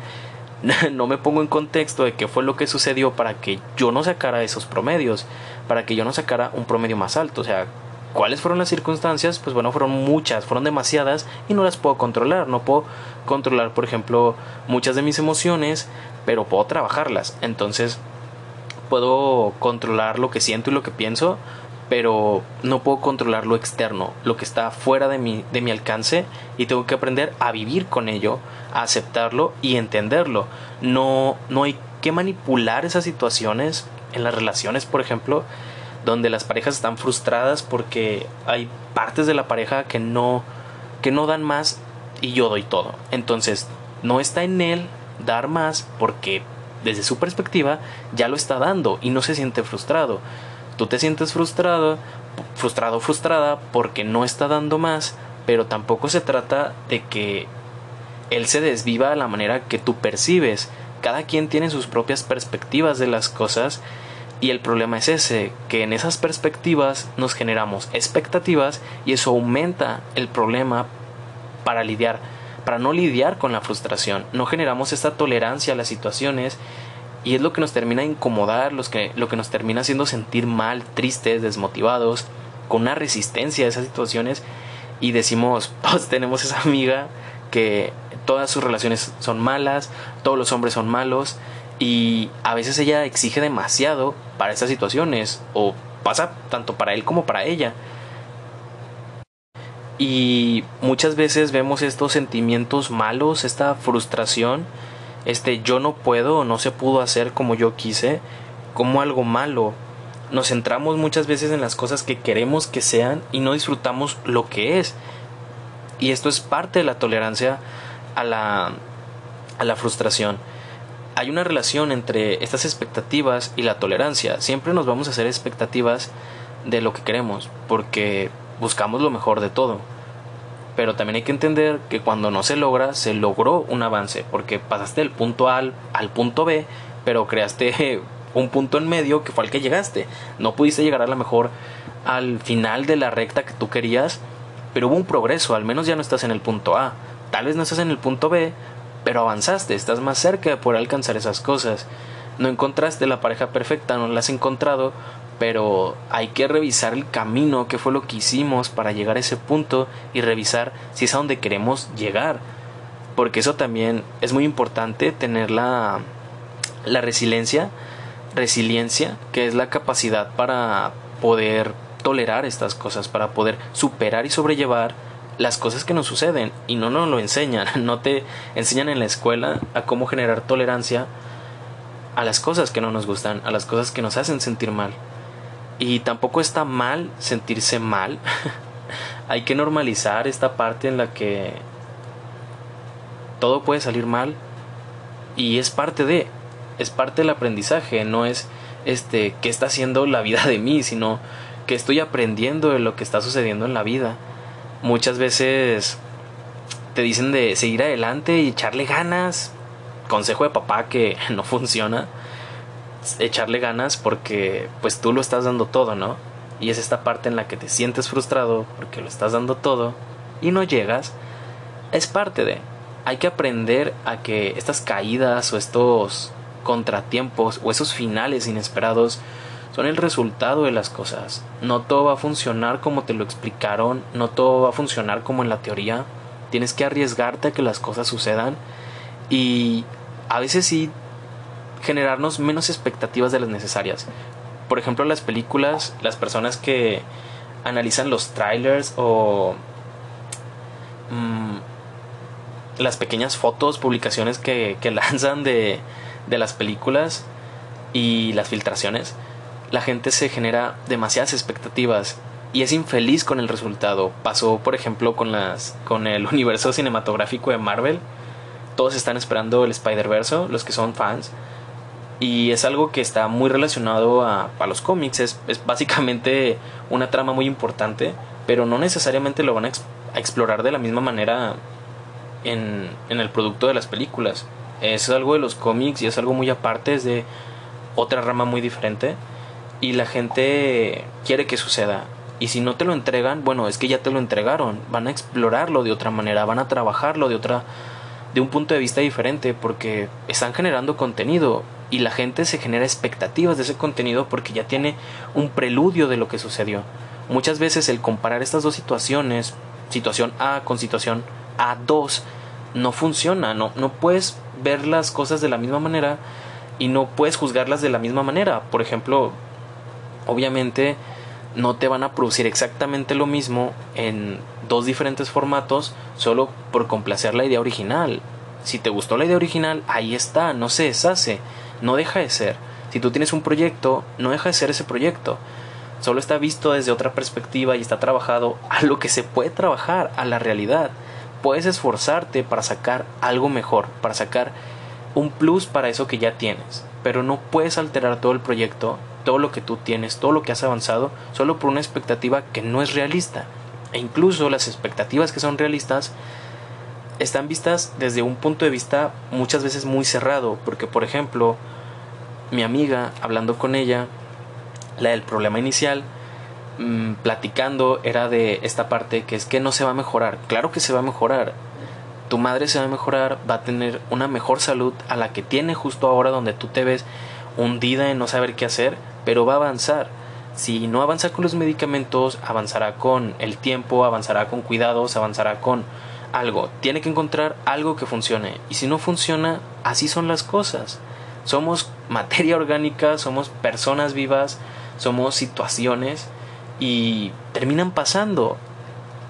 no 0.92 1.08
me 1.08 1.18
pongo 1.18 1.42
en 1.42 1.48
contexto 1.48 2.04
de 2.04 2.14
qué 2.14 2.28
fue 2.28 2.44
lo 2.44 2.56
que 2.56 2.68
sucedió 2.68 3.12
para 3.12 3.36
que 3.36 3.60
yo 3.78 3.92
no 3.92 4.04
sacara 4.04 4.44
esos 4.44 4.66
promedios, 4.66 5.26
para 5.68 5.86
que 5.86 5.96
yo 5.96 6.04
no 6.06 6.14
sacara 6.14 6.52
un 6.54 6.66
promedio 6.66 6.98
más 6.98 7.18
alto, 7.18 7.42
o 7.42 7.44
sea, 7.44 7.68
¿Cuáles 8.14 8.42
fueron 8.42 8.58
las 8.58 8.70
circunstancias? 8.70 9.38
Pues 9.38 9.54
bueno, 9.54 9.72
fueron 9.72 9.92
muchas, 9.92 10.44
fueron 10.44 10.64
demasiadas 10.64 11.28
y 11.48 11.54
no 11.54 11.64
las 11.64 11.78
puedo 11.78 11.96
controlar. 11.96 12.48
No 12.48 12.64
puedo 12.64 12.86
controlar, 13.28 13.72
por 13.76 13.84
ejemplo, 13.84 14.34
muchas 14.68 14.96
de 14.96 15.04
mis 15.04 15.20
emociones, 15.20 15.88
pero 16.26 16.46
puedo 16.46 16.66
trabajarlas. 16.66 17.38
Entonces, 17.42 18.00
puedo 18.90 19.54
controlar 19.60 20.18
lo 20.18 20.32
que 20.32 20.42
siento 20.42 20.72
y 20.72 20.74
lo 20.74 20.82
que 20.82 20.90
pienso, 20.90 21.38
pero 21.90 22.44
no 22.64 22.84
puedo 22.84 23.02
controlar 23.02 23.48
lo 23.48 23.56
externo, 23.56 24.14
lo 24.24 24.38
que 24.38 24.46
está 24.46 24.72
fuera 24.72 25.08
de 25.08 25.18
mi, 25.18 25.44
de 25.52 25.62
mi 25.62 25.72
alcance 25.72 26.26
y 26.58 26.68
tengo 26.68 26.86
que 26.86 26.94
aprender 26.94 27.34
a 27.40 27.52
vivir 27.52 27.88
con 27.88 28.10
ello, 28.10 28.40
a 28.74 28.84
aceptarlo 28.84 29.54
y 29.62 29.76
entenderlo. 29.76 30.46
No, 30.82 31.36
no 31.50 31.64
hay 31.64 31.76
que 32.02 32.12
manipular 32.12 32.86
esas 32.86 33.04
situaciones 33.04 33.88
en 34.14 34.24
las 34.24 34.36
relaciones, 34.36 34.86
por 34.86 35.02
ejemplo, 35.02 35.44
donde 36.06 36.30
las 36.30 36.44
parejas 36.44 36.76
están 36.76 36.98
frustradas 36.98 37.64
porque 37.64 38.28
hay 38.46 38.70
partes 38.94 39.28
de 39.28 39.34
la 39.34 39.48
pareja 39.48 39.84
que 39.84 40.00
no 40.00 40.44
que 41.02 41.12
no 41.12 41.28
dan 41.28 41.44
más 41.44 41.80
y 42.22 42.34
yo 42.34 42.50
doy 42.50 42.64
todo. 42.64 42.94
Entonces, 43.12 43.68
no 44.04 44.20
está 44.20 44.44
en 44.44 44.62
él 44.62 44.86
dar 45.26 45.48
más 45.48 45.88
porque 45.98 46.42
desde 46.84 47.04
su 47.04 47.18
perspectiva 47.18 47.80
ya 48.16 48.28
lo 48.28 48.36
está 48.36 48.60
dando 48.60 49.00
y 49.02 49.10
no 49.10 49.22
se 49.22 49.36
siente 49.36 49.64
frustrado. 49.64 50.20
Tú 50.80 50.88
te 50.88 50.98
sientes 50.98 51.34
frustrado, 51.34 51.98
frustrado, 52.56 53.02
frustrada 53.02 53.60
porque 53.74 54.06
no 54.06 54.24
está 54.24 54.48
dando 54.48 54.78
más, 54.78 55.14
pero 55.46 55.66
tampoco 55.66 56.08
se 56.08 56.22
trata 56.22 56.72
de 56.88 57.04
que 57.04 57.48
él 58.30 58.46
se 58.46 58.62
desviva 58.62 59.10
de 59.10 59.18
la 59.18 59.28
manera 59.28 59.66
que 59.66 59.78
tú 59.78 59.96
percibes. 59.96 60.70
Cada 61.02 61.24
quien 61.24 61.50
tiene 61.50 61.70
sus 61.70 61.86
propias 61.86 62.24
perspectivas 62.24 62.98
de 62.98 63.08
las 63.08 63.28
cosas 63.28 63.82
y 64.40 64.52
el 64.52 64.62
problema 64.62 64.98
es 64.98 65.10
ese, 65.10 65.52
que 65.68 65.84
en 65.84 65.92
esas 65.92 66.16
perspectivas 66.16 67.10
nos 67.18 67.34
generamos 67.34 67.90
expectativas 67.92 68.80
y 69.06 69.12
eso 69.12 69.32
aumenta 69.32 70.00
el 70.16 70.30
problema 70.30 70.86
para 71.66 71.84
lidiar, 71.84 72.20
para 72.64 72.80
no 72.80 72.94
lidiar 72.94 73.38
con 73.38 73.52
la 73.52 73.60
frustración. 73.60 74.24
No 74.32 74.46
generamos 74.46 74.94
esta 74.94 75.18
tolerancia 75.18 75.74
a 75.74 75.76
las 75.76 75.90
situaciones 75.90 76.58
y 77.24 77.36
es 77.36 77.42
lo 77.42 77.54
que 77.54 77.62
nos 77.62 77.74
termina 77.74 78.04
incomodar, 78.04 78.74
los 78.74 78.90
que, 78.90 79.12
lo 79.16 79.28
que 79.28 79.36
nos 79.36 79.50
termina 79.50 79.82
haciendo 79.82 80.06
sentir 80.06 80.48
mal, 80.48 80.84
tristes, 80.84 81.42
desmotivados, 81.42 82.26
con 82.68 82.84
una 82.84 82.96
resistencia 82.96 83.66
a 83.66 83.70
esas 83.70 83.86
situaciones 83.86 84.44
y 85.02 85.12
decimos, 85.12 85.72
pues 85.82 86.08
tenemos 86.08 86.44
esa 86.44 86.62
amiga 86.62 87.08
que 87.52 87.92
todas 88.26 88.50
sus 88.50 88.64
relaciones 88.64 89.12
son 89.20 89.40
malas, 89.40 89.90
todos 90.24 90.38
los 90.38 90.52
hombres 90.52 90.74
son 90.74 90.88
malos 90.88 91.38
y 91.80 92.30
a 92.44 92.54
veces 92.54 92.78
ella 92.80 93.06
exige 93.06 93.42
demasiado 93.42 94.14
para 94.38 94.54
estas 94.54 94.70
situaciones 94.70 95.42
o 95.54 95.74
pasa 96.04 96.32
tanto 96.50 96.76
para 96.76 96.94
él 96.94 97.04
como 97.04 97.26
para 97.26 97.44
ella. 97.44 97.74
Y 99.98 100.64
muchas 100.82 101.16
veces 101.16 101.52
vemos 101.52 101.82
estos 101.82 102.14
sentimientos 102.14 102.90
malos, 102.90 103.44
esta 103.44 103.76
frustración, 103.76 104.66
este 105.26 105.62
yo 105.62 105.80
no 105.80 105.94
puedo 105.94 106.40
o 106.40 106.44
no 106.44 106.58
se 106.60 106.72
pudo 106.72 107.02
hacer 107.02 107.34
como 107.34 107.56
yo 107.56 107.76
quise, 107.76 108.22
como 108.74 109.02
algo 109.02 109.24
malo. 109.24 109.74
Nos 110.32 110.50
centramos 110.50 110.98
muchas 110.98 111.28
veces 111.28 111.52
en 111.52 111.62
las 111.62 111.76
cosas 111.76 112.04
que 112.04 112.20
queremos 112.20 112.68
que 112.68 112.82
sean 112.82 113.22
y 113.32 113.40
no 113.40 113.54
disfrutamos 113.54 114.18
lo 114.26 114.48
que 114.48 114.80
es. 114.80 114.96
Y 116.00 116.12
esto 116.12 116.30
es 116.30 116.40
parte 116.40 116.80
de 116.80 116.86
la 116.86 117.00
tolerancia 117.00 117.60
a 118.16 118.24
la, 118.24 118.74
a 119.58 119.64
la 119.64 119.76
frustración 119.76 120.38
hay 121.20 121.30
una 121.30 121.44
relación 121.44 121.92
entre 121.92 122.42
estas 122.42 122.64
expectativas 122.64 123.52
y 123.58 123.64
la 123.64 123.78
tolerancia. 123.78 124.40
Siempre 124.40 124.74
nos 124.74 124.86
vamos 124.86 125.10
a 125.10 125.12
hacer 125.12 125.28
expectativas 125.28 126.12
de 126.66 126.80
lo 126.80 126.94
que 126.94 127.02
queremos, 127.02 127.50
porque 127.68 128.30
buscamos 128.62 129.02
lo 129.02 129.10
mejor 129.10 129.42
de 129.42 129.50
todo. 129.50 129.80
Pero 130.80 130.96
también 130.96 131.18
hay 131.18 131.24
que 131.24 131.34
entender 131.34 131.78
que 131.90 132.00
cuando 132.00 132.32
no 132.32 132.42
se 132.42 132.56
logra, 132.56 132.94
se 132.94 133.14
logró 133.14 133.66
un 133.68 133.84
avance, 133.84 134.24
porque 134.32 134.60
pasaste 134.60 135.02
del 135.02 135.12
punto 135.12 135.50
A 135.50 135.58
al, 135.58 136.10
punto 136.10 136.46
B, 136.46 136.66
pero 137.04 137.28
creaste 137.28 138.00
un 138.34 138.48
punto 138.48 138.78
en 138.78 138.88
medio 138.88 139.26
que 139.26 139.34
fue 139.34 139.44
al 139.44 139.50
que 139.50 139.60
llegaste. 139.60 140.08
No 140.38 140.56
pudiste 140.56 140.82
llegar 140.82 141.02
a 141.02 141.08
lo 141.08 141.18
mejor 141.18 141.50
al 142.06 142.40
final 142.40 142.86
de 142.86 142.96
la 142.96 143.10
recta 143.10 143.44
que 143.44 143.52
tú 143.52 143.70
querías, 143.70 144.22
pero 144.74 144.88
hubo 144.88 144.96
un 144.96 145.04
progreso, 145.04 145.54
al 145.54 145.66
menos 145.66 145.86
ya 145.86 145.98
no 145.98 146.02
estás 146.02 146.24
en 146.24 146.32
el 146.32 146.40
punto 146.40 146.78
A. 146.78 146.94
Tal 147.30 147.48
vez 147.48 147.58
no 147.58 147.64
estás 147.64 147.80
en 147.80 147.92
el 147.92 147.98
punto 147.98 148.30
B, 148.30 148.54
pero 149.04 149.20
avanzaste, 149.20 149.76
estás 149.76 150.00
más 150.00 150.18
cerca 150.18 150.50
de 150.50 150.56
poder 150.56 150.80
alcanzar 150.80 151.18
esas 151.18 151.42
cosas. 151.42 151.88
No 152.38 152.48
encontraste 152.48 153.06
la 153.06 153.20
pareja 153.20 153.48
perfecta, 153.48 153.98
no 153.98 154.08
la 154.08 154.20
has 154.20 154.30
encontrado, 154.30 154.94
pero 155.40 155.96
hay 156.10 156.28
que 156.28 156.48
revisar 156.48 156.94
el 156.94 157.10
camino, 157.10 157.68
qué 157.68 157.78
fue 157.78 157.94
lo 157.94 158.06
que 158.06 158.18
hicimos 158.18 158.70
para 158.70 158.92
llegar 158.92 159.16
a 159.16 159.22
ese 159.22 159.38
punto 159.38 159.88
y 160.14 160.22
revisar 160.22 160.74
si 160.94 161.06
es 161.06 161.16
a 161.16 161.18
donde 161.18 161.40
queremos 161.40 161.90
llegar. 161.96 162.40
Porque 163.16 163.40
eso 163.40 163.56
también 163.56 164.04
es 164.22 164.34
muy 164.34 164.44
importante 164.44 165.12
tener 165.12 165.50
la, 165.50 166.00
la 166.86 167.02
resiliencia, 167.02 167.70
resiliencia, 168.36 169.18
que 169.32 169.48
es 169.48 169.56
la 169.56 169.70
capacidad 169.70 170.36
para 170.36 170.92
poder 171.22 171.74
tolerar 172.04 172.46
estas 172.46 172.76
cosas, 172.76 173.08
para 173.08 173.30
poder 173.30 173.58
superar 173.74 174.26
y 174.26 174.30
sobrellevar 174.30 174.94
las 175.38 175.58
cosas 175.58 175.86
que 175.86 175.94
nos 175.94 176.06
suceden 176.06 176.52
y 176.68 176.76
no 176.76 176.90
nos 176.90 177.08
lo 177.08 177.20
enseñan, 177.20 177.68
no 177.86 178.00
te 178.00 178.24
enseñan 178.56 178.90
en 178.90 179.00
la 179.00 179.06
escuela 179.06 179.60
a 179.74 179.84
cómo 179.84 180.06
generar 180.06 180.42
tolerancia 180.42 181.08
a 182.16 182.26
las 182.26 182.42
cosas 182.42 182.72
que 182.72 182.82
no 182.82 182.92
nos 182.92 183.06
gustan, 183.06 183.42
a 183.46 183.52
las 183.52 183.66
cosas 183.66 183.92
que 183.92 184.02
nos 184.02 184.18
hacen 184.18 184.42
sentir 184.42 184.72
mal. 184.72 184.92
Y 185.80 186.02
tampoco 186.02 186.42
está 186.42 186.66
mal 186.66 187.10
sentirse 187.20 187.80
mal. 187.80 188.20
Hay 189.28 189.44
que 189.44 189.56
normalizar 189.56 190.28
esta 190.28 190.58
parte 190.58 190.88
en 190.88 190.98
la 190.98 191.14
que 191.14 191.54
todo 193.40 193.64
puede 193.64 193.80
salir 193.80 194.06
mal 194.06 194.36
y 195.36 195.60
es 195.60 195.70
parte 195.70 196.06
de 196.06 196.28
es 196.78 196.90
parte 196.90 197.22
del 197.22 197.30
aprendizaje, 197.30 198.04
no 198.06 198.26
es 198.26 198.48
este 198.86 199.36
qué 199.42 199.50
está 199.50 199.68
haciendo 199.68 200.06
la 200.06 200.22
vida 200.22 200.46
de 200.46 200.58
mí, 200.58 200.84
sino 200.84 201.20
que 201.68 201.76
estoy 201.76 202.00
aprendiendo 202.00 202.70
de 202.70 202.80
lo 202.80 202.96
que 202.96 203.04
está 203.04 203.22
sucediendo 203.22 203.66
en 203.66 203.74
la 203.74 203.84
vida 203.84 204.16
muchas 204.82 205.18
veces 205.18 205.98
te 206.96 207.02
dicen 207.02 207.32
de 207.32 207.56
seguir 207.56 207.84
adelante 207.84 208.40
y 208.40 208.50
echarle 208.50 208.86
ganas. 208.86 209.52
Consejo 210.08 210.44
de 210.44 210.50
papá 210.50 210.88
que 210.88 211.18
no 211.30 211.44
funciona. 211.44 212.08
Echarle 213.20 213.60
ganas 213.60 213.98
porque 213.98 214.68
pues 214.82 215.00
tú 215.00 215.14
lo 215.14 215.22
estás 215.22 215.46
dando 215.46 215.66
todo, 215.66 215.96
¿no? 215.96 216.18
Y 216.60 216.70
es 216.70 216.78
esta 216.78 217.04
parte 217.04 217.30
en 217.30 217.36
la 217.36 217.48
que 217.48 217.58
te 217.58 217.70
sientes 217.70 218.10
frustrado 218.10 218.66
porque 218.76 219.02
lo 219.02 219.08
estás 219.08 219.32
dando 219.32 219.56
todo 219.56 219.94
y 220.42 220.52
no 220.52 220.64
llegas. 220.64 221.14
Es 221.92 222.08
parte 222.08 222.46
de... 222.46 222.60
hay 223.06 223.18
que 223.18 223.28
aprender 223.28 223.94
a 224.06 224.22
que 224.22 224.54
estas 224.58 224.82
caídas 224.82 225.54
o 225.54 225.58
estos 225.58 226.32
contratiempos 226.64 227.62
o 227.64 227.72
esos 227.72 227.94
finales 227.94 228.48
inesperados 228.48 229.20
son 229.76 229.86
el 229.86 229.98
resultado 229.98 230.64
de 230.64 230.72
las 230.72 230.90
cosas. 230.90 231.44
No 231.62 231.82
todo 231.82 232.06
va 232.06 232.14
a 232.14 232.18
funcionar 232.18 232.82
como 232.82 233.04
te 233.04 233.14
lo 233.14 233.24
explicaron, 233.24 234.04
no 234.14 234.30
todo 234.30 234.62
va 234.62 234.70
a 234.70 234.74
funcionar 234.74 235.24
como 235.24 235.44
en 235.44 235.50
la 235.50 235.62
teoría. 235.62 236.06
Tienes 236.50 236.74
que 236.74 236.86
arriesgarte 236.86 237.48
a 237.48 237.52
que 237.52 237.62
las 237.62 237.80
cosas 237.80 238.08
sucedan 238.08 238.56
y 239.30 239.86
a 240.28 240.40
veces 240.40 240.66
sí 240.66 240.90
generarnos 241.82 242.40
menos 242.40 242.70
expectativas 242.70 243.32
de 243.32 243.40
las 243.40 243.50
necesarias. 243.50 244.08
Por 244.68 244.80
ejemplo, 244.80 245.06
las 245.06 245.22
películas, 245.22 245.96
las 246.02 246.16
personas 246.16 246.58
que 246.58 247.02
analizan 247.64 248.10
los 248.10 248.30
trailers 248.30 248.94
o 248.98 249.56
mm, 251.10 252.82
las 252.82 252.98
pequeñas 252.98 253.38
fotos, 253.38 253.80
publicaciones 253.80 254.38
que, 254.38 254.78
que 254.82 254.92
lanzan 254.92 255.44
de, 255.44 255.80
de 256.28 256.38
las 256.38 256.54
películas 256.54 257.26
y 257.94 258.34
las 258.34 258.48
filtraciones, 258.48 259.16
la 259.72 259.82
gente 259.82 260.12
se 260.12 260.30
genera 260.30 260.76
demasiadas 260.88 261.34
expectativas 261.34 262.18
y 262.54 262.64
es 262.64 262.72
infeliz 262.72 263.24
con 263.24 263.40
el 263.40 263.48
resultado. 263.48 264.12
Pasó, 264.24 264.60
por 264.60 264.76
ejemplo, 264.76 265.16
con 265.16 265.32
las 265.32 265.76
con 265.86 266.08
el 266.08 266.28
universo 266.32 266.74
cinematográfico 266.74 267.52
de 267.52 267.58
Marvel. 267.58 268.00
Todos 268.76 268.96
están 268.96 269.18
esperando 269.18 269.66
el 269.66 269.72
Spider-Verse, 269.72 270.48
los 270.50 270.64
que 270.64 270.72
son 270.72 270.94
fans. 270.94 271.32
Y 272.20 272.52
es 272.52 272.66
algo 272.66 272.92
que 272.92 273.02
está 273.02 273.28
muy 273.28 273.50
relacionado 273.50 274.24
a, 274.24 274.50
los 274.68 274.82
cómics. 274.82 275.20
Es, 275.20 275.40
básicamente 275.66 276.58
una 276.90 277.10
trama 277.10 277.34
muy 277.34 277.46
importante, 277.46 278.14
pero 278.46 278.66
no 278.66 278.78
necesariamente 278.78 279.44
lo 279.44 279.54
van 279.54 279.66
a, 279.66 279.72
a 280.14 280.20
explorar 280.20 280.64
de 280.64 280.72
la 280.72 280.80
misma 280.80 281.02
manera 281.02 281.56
en, 282.44 282.90
en 283.10 283.20
el 283.20 283.30
producto 283.30 283.68
de 283.68 283.74
las 283.74 283.88
películas. 283.88 284.46
Es 284.82 285.10
algo 285.10 285.34
de 285.34 285.40
los 285.40 285.56
cómics 285.56 286.02
y 286.02 286.08
es 286.08 286.18
algo 286.18 286.34
muy 286.34 286.50
aparte, 286.50 286.94
es 286.94 287.04
de 287.04 287.24
otra 287.96 288.22
rama 288.22 288.46
muy 288.46 288.62
diferente 288.62 289.16
y 289.82 289.94
la 289.94 290.06
gente 290.06 291.04
quiere 291.26 291.48
que 291.48 291.58
suceda. 291.58 292.06
Y 292.40 292.48
si 292.48 292.62
no 292.62 292.76
te 292.76 292.86
lo 292.86 292.94
entregan, 292.94 293.44
bueno, 293.44 293.68
es 293.68 293.78
que 293.78 293.88
ya 293.88 294.00
te 294.00 294.12
lo 294.12 294.20
entregaron, 294.20 294.80
van 294.92 295.08
a 295.08 295.12
explorarlo 295.12 295.84
de 295.84 295.92
otra 295.92 296.10
manera, 296.10 296.46
van 296.46 296.60
a 296.60 296.68
trabajarlo 296.68 297.30
de 297.30 297.36
otra 297.36 297.64
de 298.34 298.42
un 298.42 298.48
punto 298.48 298.74
de 298.74 298.80
vista 298.80 299.02
diferente 299.02 299.54
porque 299.54 300.08
están 300.28 300.54
generando 300.54 300.96
contenido 300.96 301.64
y 301.90 302.00
la 302.00 302.12
gente 302.12 302.46
se 302.46 302.58
genera 302.58 302.86
expectativas 302.86 303.58
de 303.58 303.64
ese 303.64 303.76
contenido 303.76 304.28
porque 304.30 304.54
ya 304.54 304.68
tiene 304.68 304.96
un 305.34 305.50
preludio 305.50 306.08
de 306.08 306.18
lo 306.18 306.28
que 306.28 306.40
sucedió. 306.40 306.84
Muchas 307.30 307.60
veces 307.60 307.90
el 307.90 308.02
comparar 308.02 308.42
estas 308.42 308.64
dos 308.64 308.76
situaciones, 308.76 309.54
situación 309.90 310.34
A 310.40 310.62
con 310.64 310.78
situación 310.78 311.24
A2, 311.58 312.22
no 312.74 312.92
funciona, 312.92 313.54
no, 313.54 313.72
no 313.76 313.90
puedes 313.90 314.38
ver 314.64 314.86
las 314.86 315.12
cosas 315.12 315.42
de 315.42 315.50
la 315.50 315.58
misma 315.58 315.80
manera 315.80 316.18
y 316.78 316.88
no 316.88 317.08
puedes 317.08 317.36
juzgarlas 317.36 317.82
de 317.82 317.90
la 317.90 318.00
misma 318.00 318.24
manera. 318.24 318.62
Por 318.72 318.82
ejemplo, 318.82 319.32
obviamente 320.28 320.96
no 321.56 321.76
te 321.76 321.88
van 321.88 322.04
a 322.04 322.14
producir 322.14 322.46
exactamente 322.46 323.16
lo 323.16 323.26
mismo 323.26 323.74
en 323.96 324.40
dos 324.68 324.86
diferentes 324.86 325.30
formatos 325.30 325.94
solo 326.18 326.50
por 326.72 326.88
complacer 326.88 327.34
la 327.34 327.46
idea 327.46 327.60
original. 327.60 328.22
Si 328.64 328.78
te 328.78 328.90
gustó 328.90 329.18
la 329.18 329.26
idea 329.26 329.36
original, 329.36 329.84
ahí 329.88 330.16
está, 330.16 330.54
no 330.54 330.70
se 330.70 330.84
deshace, 330.84 331.40
no 331.82 331.96
deja 331.96 332.20
de 332.20 332.30
ser. 332.30 332.56
Si 332.92 333.00
tú 333.00 333.12
tienes 333.12 333.34
un 333.34 333.42
proyecto, 333.42 334.04
no 334.18 334.32
deja 334.32 334.50
de 334.50 334.54
ser 334.54 334.70
ese 334.70 334.84
proyecto. 334.84 335.38
Solo 336.02 336.20
está 336.20 336.38
visto 336.38 336.72
desde 336.72 336.92
otra 336.92 337.14
perspectiva 337.14 337.76
y 337.76 337.82
está 337.82 338.00
trabajado 338.00 338.58
a 338.70 338.82
lo 338.84 339.00
que 339.00 339.10
se 339.10 339.24
puede 339.24 339.50
trabajar, 339.50 340.12
a 340.16 340.26
la 340.26 340.40
realidad. 340.40 340.92
Puedes 341.42 341.66
esforzarte 341.66 342.44
para 342.44 342.64
sacar 342.64 343.06
algo 343.22 343.50
mejor, 343.50 343.88
para 344.02 344.14
sacar 344.14 344.52
un 345.16 345.32
plus 345.32 345.66
para 345.66 345.90
eso 345.90 346.08
que 346.08 346.18
ya 346.18 346.38
tienes, 346.38 346.84
pero 347.04 347.24
no 347.24 347.40
puedes 347.40 347.78
alterar 347.78 348.22
todo 348.22 348.32
el 348.32 348.40
proyecto 348.40 348.98
todo 349.24 349.38
lo 349.38 349.52
que 349.52 349.62
tú 349.62 349.78
tienes, 349.78 350.18
todo 350.18 350.32
lo 350.32 350.42
que 350.42 350.52
has 350.52 350.64
avanzado, 350.64 351.12
solo 351.34 351.60
por 351.60 351.70
una 351.70 351.80
expectativa 351.80 352.44
que 352.54 352.62
no 352.62 352.82
es 352.82 352.94
realista. 352.94 353.46
E 353.92 354.00
incluso 354.00 354.50
las 354.50 354.68
expectativas 354.68 355.32
que 355.32 355.40
son 355.40 355.58
realistas 355.58 356.12
están 357.20 357.48
vistas 357.48 357.94
desde 358.00 358.22
un 358.22 358.36
punto 358.36 358.66
de 358.66 358.72
vista 358.72 359.12
muchas 359.32 359.64
veces 359.64 359.86
muy 359.86 360.06
cerrado, 360.06 360.58
porque 360.66 360.88
por 360.88 361.04
ejemplo, 361.04 361.58
mi 362.52 362.64
amiga, 362.64 363.12
hablando 363.22 363.58
con 363.58 363.76
ella, 363.76 364.08
la 365.00 365.10
del 365.12 365.22
problema 365.22 365.60
inicial, 365.60 366.04
mmm, 366.78 367.14
platicando 367.16 368.00
era 368.04 368.30
de 368.30 368.60
esta 368.64 368.90
parte 368.90 369.24
que 369.24 369.36
es 369.36 369.46
que 369.46 369.60
no 369.60 369.72
se 369.72 369.84
va 369.84 369.92
a 369.92 369.96
mejorar. 369.96 370.38
Claro 370.48 370.72
que 370.72 370.80
se 370.80 370.94
va 370.94 371.00
a 371.00 371.04
mejorar. 371.04 371.54
Tu 372.30 372.38
madre 372.38 372.68
se 372.68 372.80
va 372.80 372.86
a 372.86 372.90
mejorar, 372.90 373.38
va 373.50 373.56
a 373.56 373.64
tener 373.64 374.02
una 374.10 374.28
mejor 374.28 374.60
salud 374.60 374.94
a 375.08 375.16
la 375.16 375.34
que 375.34 375.42
tiene 375.42 375.74
justo 375.76 376.08
ahora 376.08 376.30
donde 376.30 376.54
tú 376.54 376.68
te 376.68 376.84
ves 376.84 377.06
hundida 377.58 378.12
en 378.12 378.18
no 378.18 378.28
saber 378.28 378.56
qué 378.56 378.66
hacer, 378.66 378.98
pero 379.26 379.46
va 379.46 379.54
a 379.54 379.58
avanzar. 379.58 380.08
Si 380.56 380.88
no 380.88 381.02
avanza 381.02 381.32
con 381.32 381.44
los 381.44 381.56
medicamentos, 381.56 382.38
avanzará 382.46 382.96
con 382.96 383.34
el 383.40 383.58
tiempo, 383.58 384.06
avanzará 384.06 384.48
con 384.48 384.62
cuidados, 384.62 385.16
avanzará 385.16 385.62
con 385.62 385.84
algo. 386.32 386.70
Tiene 386.82 387.02
que 387.02 387.10
encontrar 387.10 387.56
algo 387.66 387.96
que 387.96 388.06
funcione. 388.06 388.58
Y 388.70 388.76
si 388.76 388.88
no 388.88 388.98
funciona, 388.98 389.60
así 389.84 390.08
son 390.08 390.28
las 390.28 390.44
cosas. 390.44 391.00
Somos 391.44 391.92
materia 392.10 392.56
orgánica, 392.56 393.18
somos 393.18 393.50
personas 393.50 394.14
vivas, 394.14 394.60
somos 394.98 395.36
situaciones 395.36 396.28
y 396.80 397.32
terminan 397.54 397.92
pasando. 397.92 398.58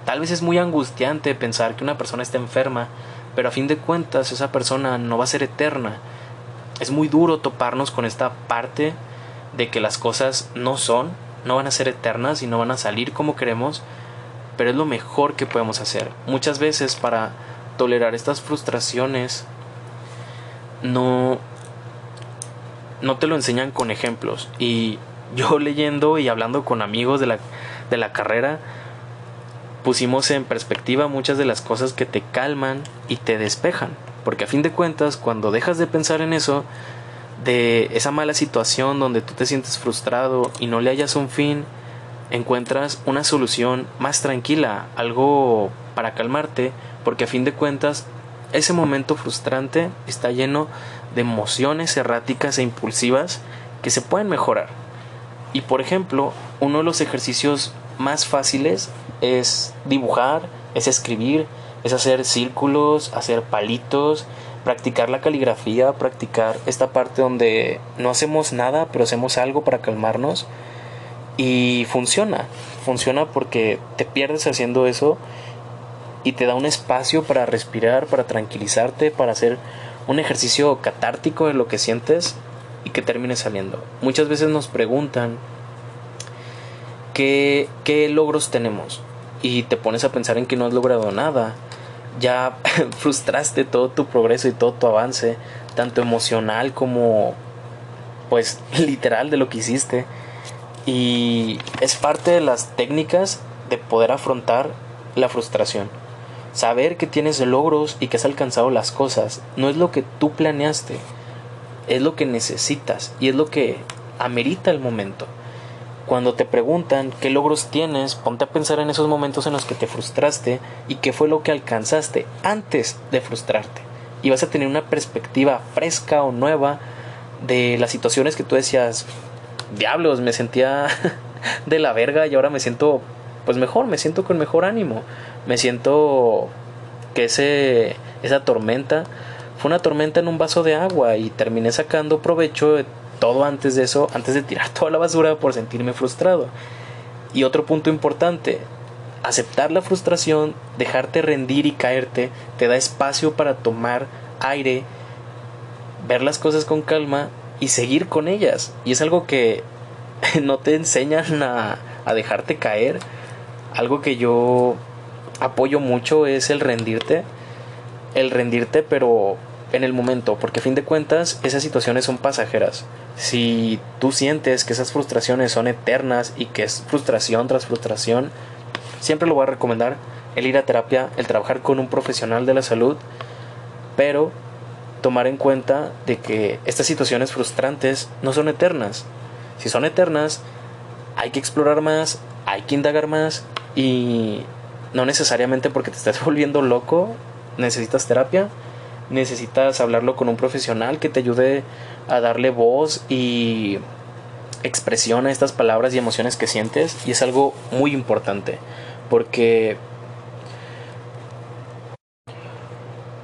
Tal 0.05 0.19
vez 0.19 0.31
es 0.31 0.41
muy 0.41 0.57
angustiante 0.57 1.35
pensar 1.35 1.75
que 1.75 1.83
una 1.83 1.97
persona 1.97 2.23
está 2.23 2.37
enferma, 2.37 2.87
pero 3.35 3.49
a 3.49 3.51
fin 3.51 3.67
de 3.67 3.77
cuentas 3.77 4.31
esa 4.31 4.51
persona 4.51 4.97
no 4.97 5.17
va 5.17 5.23
a 5.23 5.27
ser 5.27 5.43
eterna. 5.43 5.97
Es 6.79 6.91
muy 6.91 7.07
duro 7.07 7.39
toparnos 7.39 7.91
con 7.91 8.05
esta 8.05 8.31
parte 8.47 8.93
de 9.55 9.69
que 9.69 9.81
las 9.81 9.97
cosas 9.97 10.49
no 10.55 10.77
son, 10.77 11.11
no 11.45 11.55
van 11.55 11.67
a 11.67 11.71
ser 11.71 11.87
eternas 11.87 12.41
y 12.41 12.47
no 12.47 12.59
van 12.59 12.71
a 12.71 12.77
salir 12.77 13.13
como 13.13 13.35
queremos, 13.35 13.81
pero 14.59 14.71
es 14.71 14.75
lo 14.75 14.83
mejor 14.83 15.35
que 15.35 15.45
podemos 15.45 15.79
hacer. 15.79 16.11
Muchas 16.27 16.59
veces 16.59 16.97
para 16.97 17.31
tolerar 17.77 18.13
estas 18.13 18.41
frustraciones 18.41 19.45
no 20.83 21.39
no 23.01 23.17
te 23.17 23.27
lo 23.27 23.35
enseñan 23.35 23.71
con 23.71 23.89
ejemplos 23.89 24.49
y 24.59 24.99
yo 25.33 25.59
leyendo 25.59 26.17
y 26.17 26.27
hablando 26.27 26.65
con 26.65 26.81
amigos 26.81 27.21
de 27.21 27.27
la 27.27 27.39
de 27.89 27.95
la 27.95 28.11
carrera 28.11 28.59
pusimos 29.85 30.29
en 30.29 30.43
perspectiva 30.43 31.07
muchas 31.07 31.37
de 31.37 31.45
las 31.45 31.61
cosas 31.61 31.93
que 31.93 32.05
te 32.05 32.21
calman 32.21 32.81
y 33.07 33.15
te 33.15 33.37
despejan, 33.37 33.91
porque 34.25 34.43
a 34.43 34.47
fin 34.47 34.61
de 34.61 34.71
cuentas 34.71 35.15
cuando 35.15 35.51
dejas 35.51 35.77
de 35.77 35.87
pensar 35.87 36.19
en 36.19 36.33
eso 36.33 36.65
de 37.45 37.87
esa 37.93 38.11
mala 38.11 38.33
situación 38.33 38.99
donde 38.99 39.21
tú 39.21 39.35
te 39.35 39.45
sientes 39.45 39.77
frustrado 39.77 40.51
y 40.59 40.67
no 40.67 40.81
le 40.81 40.89
hayas 40.89 41.15
un 41.15 41.29
fin, 41.29 41.63
encuentras 42.31 43.01
una 43.05 43.23
solución 43.23 43.87
más 43.99 44.21
tranquila, 44.21 44.85
algo 44.95 45.69
para 45.95 46.13
calmarte, 46.13 46.71
porque 47.03 47.23
a 47.23 47.27
fin 47.27 47.43
de 47.43 47.53
cuentas 47.53 48.05
ese 48.53 48.73
momento 48.73 49.15
frustrante 49.15 49.89
está 50.07 50.31
lleno 50.31 50.67
de 51.15 51.21
emociones 51.21 51.95
erráticas 51.97 52.57
e 52.57 52.63
impulsivas 52.63 53.41
que 53.81 53.89
se 53.89 54.01
pueden 54.01 54.29
mejorar. 54.29 54.69
Y 55.53 55.61
por 55.61 55.81
ejemplo, 55.81 56.33
uno 56.59 56.79
de 56.79 56.83
los 56.83 57.01
ejercicios 57.01 57.73
más 57.97 58.25
fáciles 58.25 58.89
es 59.21 59.73
dibujar, 59.85 60.43
es 60.75 60.87
escribir, 60.87 61.47
es 61.83 61.93
hacer 61.93 62.25
círculos, 62.25 63.13
hacer 63.13 63.41
palitos, 63.41 64.25
practicar 64.63 65.09
la 65.09 65.21
caligrafía, 65.21 65.93
practicar 65.93 66.57
esta 66.65 66.87
parte 66.87 67.21
donde 67.21 67.79
no 67.97 68.09
hacemos 68.09 68.53
nada, 68.53 68.87
pero 68.91 69.03
hacemos 69.03 69.37
algo 69.37 69.63
para 69.63 69.79
calmarnos. 69.79 70.47
Y 71.41 71.85
funciona, 71.89 72.47
funciona 72.83 73.25
porque 73.25 73.79
te 73.95 74.03
pierdes 74.03 74.45
haciendo 74.45 74.87
eso 74.87 75.17
y 76.25 76.33
te 76.33 76.45
da 76.45 76.53
un 76.53 76.65
espacio 76.65 77.23
para 77.23 77.45
respirar, 77.45 78.07
para 78.07 78.25
tranquilizarte, 78.25 79.09
para 79.09 79.31
hacer 79.31 79.57
un 80.07 80.19
ejercicio 80.19 80.79
catártico 80.81 81.47
de 81.47 81.53
lo 81.53 81.67
que 81.67 81.77
sientes 81.77 82.35
y 82.83 82.89
que 82.89 83.01
termine 83.01 83.37
saliendo. 83.37 83.81
Muchas 84.01 84.27
veces 84.27 84.49
nos 84.49 84.67
preguntan 84.67 85.37
qué, 87.13 87.69
qué 87.85 88.09
logros 88.09 88.51
tenemos 88.51 89.01
y 89.41 89.63
te 89.63 89.77
pones 89.77 90.03
a 90.03 90.11
pensar 90.11 90.37
en 90.37 90.45
que 90.45 90.57
no 90.57 90.65
has 90.65 90.73
logrado 90.73 91.11
nada 91.13 91.55
ya 92.19 92.57
frustraste 92.97 93.65
todo 93.65 93.89
tu 93.89 94.05
progreso 94.05 94.47
y 94.47 94.51
todo 94.51 94.73
tu 94.73 94.87
avance, 94.87 95.37
tanto 95.75 96.01
emocional 96.01 96.73
como 96.73 97.33
pues 98.29 98.59
literal 98.77 99.29
de 99.29 99.37
lo 99.37 99.49
que 99.49 99.59
hiciste. 99.59 100.05
Y 100.85 101.59
es 101.81 101.95
parte 101.95 102.31
de 102.31 102.41
las 102.41 102.75
técnicas 102.75 103.41
de 103.69 103.77
poder 103.77 104.11
afrontar 104.11 104.71
la 105.15 105.29
frustración. 105.29 105.89
Saber 106.53 106.97
que 106.97 107.07
tienes 107.07 107.39
logros 107.39 107.97
y 107.99 108.07
que 108.07 108.17
has 108.17 108.25
alcanzado 108.25 108.69
las 108.71 108.91
cosas 108.91 109.41
no 109.55 109.69
es 109.69 109.77
lo 109.77 109.91
que 109.91 110.03
tú 110.19 110.31
planeaste, 110.31 110.97
es 111.87 112.01
lo 112.01 112.15
que 112.15 112.25
necesitas 112.25 113.13
y 113.19 113.29
es 113.29 113.35
lo 113.35 113.45
que 113.45 113.77
amerita 114.17 114.71
el 114.71 114.79
momento. 114.79 115.27
cuando 116.05 116.33
te 116.33 116.43
preguntan 116.43 117.13
qué 117.21 117.29
logros 117.29 117.67
tienes, 117.67 118.15
ponte 118.15 118.43
a 118.43 118.49
pensar 118.49 118.79
en 118.79 118.89
esos 118.89 119.07
momentos 119.07 119.45
en 119.45 119.53
los 119.53 119.65
que 119.65 119.75
te 119.75 119.85
frustraste 119.85 120.59
y 120.87 120.95
qué 120.95 121.13
fue 121.13 121.27
lo 121.27 121.43
que 121.43 121.51
alcanzaste 121.51 122.25
antes 122.41 122.97
de 123.11 123.21
frustrarte. 123.21 123.81
Y 124.23 124.31
vas 124.31 124.41
a 124.41 124.49
tener 124.49 124.67
una 124.67 124.85
perspectiva 124.85 125.61
fresca 125.75 126.23
o 126.23 126.31
nueva 126.31 126.79
de 127.45 127.77
las 127.77 127.91
situaciones 127.91 128.35
que 128.35 128.43
tú 128.43 128.55
decías, 128.55 129.05
diablos, 129.77 130.21
me 130.21 130.33
sentía 130.33 130.87
de 131.65 131.79
la 131.79 131.93
verga 131.93 132.27
y 132.27 132.35
ahora 132.35 132.49
me 132.49 132.59
siento 132.59 133.01
pues 133.45 133.57
mejor, 133.57 133.87
me 133.87 133.97
siento 133.97 134.23
con 134.23 134.37
mejor 134.37 134.65
ánimo, 134.65 135.01
me 135.47 135.57
siento 135.57 136.49
que 137.13 137.25
ese, 137.25 137.95
esa 138.21 138.43
tormenta 138.45 139.05
fue 139.57 139.69
una 139.69 139.79
tormenta 139.79 140.19
en 140.19 140.27
un 140.27 140.37
vaso 140.37 140.63
de 140.63 140.75
agua 140.75 141.17
y 141.17 141.29
terminé 141.29 141.71
sacando 141.71 142.21
provecho 142.21 142.75
de 142.75 142.85
todo 143.19 143.43
antes 143.43 143.75
de 143.75 143.83
eso, 143.83 144.07
antes 144.13 144.33
de 144.33 144.41
tirar 144.41 144.69
toda 144.73 144.91
la 144.91 144.97
basura 144.97 145.35
por 145.35 145.53
sentirme 145.53 145.93
frustrado. 145.93 146.47
Y 147.33 147.43
otro 147.43 147.65
punto 147.65 147.89
importante, 147.89 148.59
aceptar 149.23 149.71
la 149.71 149.81
frustración, 149.81 150.53
dejarte 150.77 151.21
rendir 151.21 151.65
y 151.65 151.73
caerte, 151.73 152.29
te 152.57 152.67
da 152.67 152.75
espacio 152.75 153.33
para 153.33 153.55
tomar 153.55 154.07
aire, 154.39 154.83
ver 156.07 156.23
las 156.23 156.39
cosas 156.39 156.65
con 156.65 156.81
calma 156.81 157.29
y 157.59 157.69
seguir 157.69 158.07
con 158.07 158.27
ellas. 158.27 158.73
Y 158.85 158.91
es 158.91 159.01
algo 159.01 159.25
que 159.25 159.63
no 160.41 160.57
te 160.57 160.75
enseñan 160.75 161.43
a, 161.43 161.77
a 162.05 162.13
dejarte 162.13 162.57
caer. 162.57 162.99
Algo 163.73 164.01
que 164.01 164.17
yo 164.17 164.75
apoyo 165.39 165.79
mucho 165.79 166.25
es 166.25 166.49
el 166.49 166.59
rendirte. 166.59 167.23
El 168.15 168.31
rendirte 168.31 168.83
pero 168.83 169.37
en 169.71 169.83
el 169.83 169.93
momento, 169.93 170.37
porque 170.39 170.59
a 170.59 170.63
fin 170.63 170.75
de 170.75 170.83
cuentas 170.83 171.39
esas 171.43 171.61
situaciones 171.61 172.05
son 172.05 172.17
pasajeras. 172.17 172.85
Si 173.15 173.79
tú 173.99 174.11
sientes 174.11 174.65
que 174.65 174.73
esas 174.73 174.91
frustraciones 174.91 175.51
son 175.51 175.67
eternas 175.67 176.33
y 176.37 176.45
que 176.45 176.63
es 176.63 176.83
frustración 176.87 177.47
tras 177.47 177.65
frustración, 177.65 178.31
siempre 178.99 179.27
lo 179.27 179.35
voy 179.35 179.43
a 179.43 179.47
recomendar 179.47 179.97
el 180.35 180.47
ir 180.47 180.57
a 180.57 180.65
terapia, 180.65 181.09
el 181.17 181.27
trabajar 181.27 181.61
con 181.61 181.79
un 181.79 181.87
profesional 181.87 182.45
de 182.45 182.53
la 182.53 182.61
salud, 182.61 182.97
pero 183.95 184.31
tomar 184.99 185.27
en 185.27 185.37
cuenta 185.37 185.91
de 186.05 186.17
que 186.17 186.59
estas 186.65 186.85
situaciones 186.85 187.31
frustrantes 187.31 188.09
no 188.21 188.33
son 188.33 188.47
eternas. 188.47 189.05
Si 189.57 189.69
son 189.69 189.85
eternas, 189.85 190.41
hay 191.15 191.31
que 191.31 191.39
explorar 191.39 191.81
más, 191.81 192.19
hay 192.45 192.61
que 192.63 192.75
indagar 192.75 193.07
más 193.07 193.43
y 193.75 194.43
no 194.93 195.05
necesariamente 195.05 195.69
porque 195.69 195.91
te 195.91 195.97
estés 195.97 196.23
volviendo 196.25 196.61
loco 196.61 197.15
necesitas 197.57 198.07
terapia, 198.07 198.47
necesitas 199.09 199.81
hablarlo 199.81 200.15
con 200.15 200.29
un 200.29 200.37
profesional 200.37 200.99
que 200.99 201.09
te 201.09 201.19
ayude 201.19 201.63
a 202.07 202.21
darle 202.21 202.49
voz 202.49 203.03
y 203.09 203.79
expresión 204.63 205.27
a 205.27 205.31
estas 205.31 205.51
palabras 205.51 205.93
y 205.93 205.97
emociones 205.97 206.37
que 206.37 206.47
sientes 206.47 206.95
y 207.05 207.11
es 207.11 207.21
algo 207.21 207.53
muy 207.71 207.93
importante 207.93 208.59
porque 209.09 209.77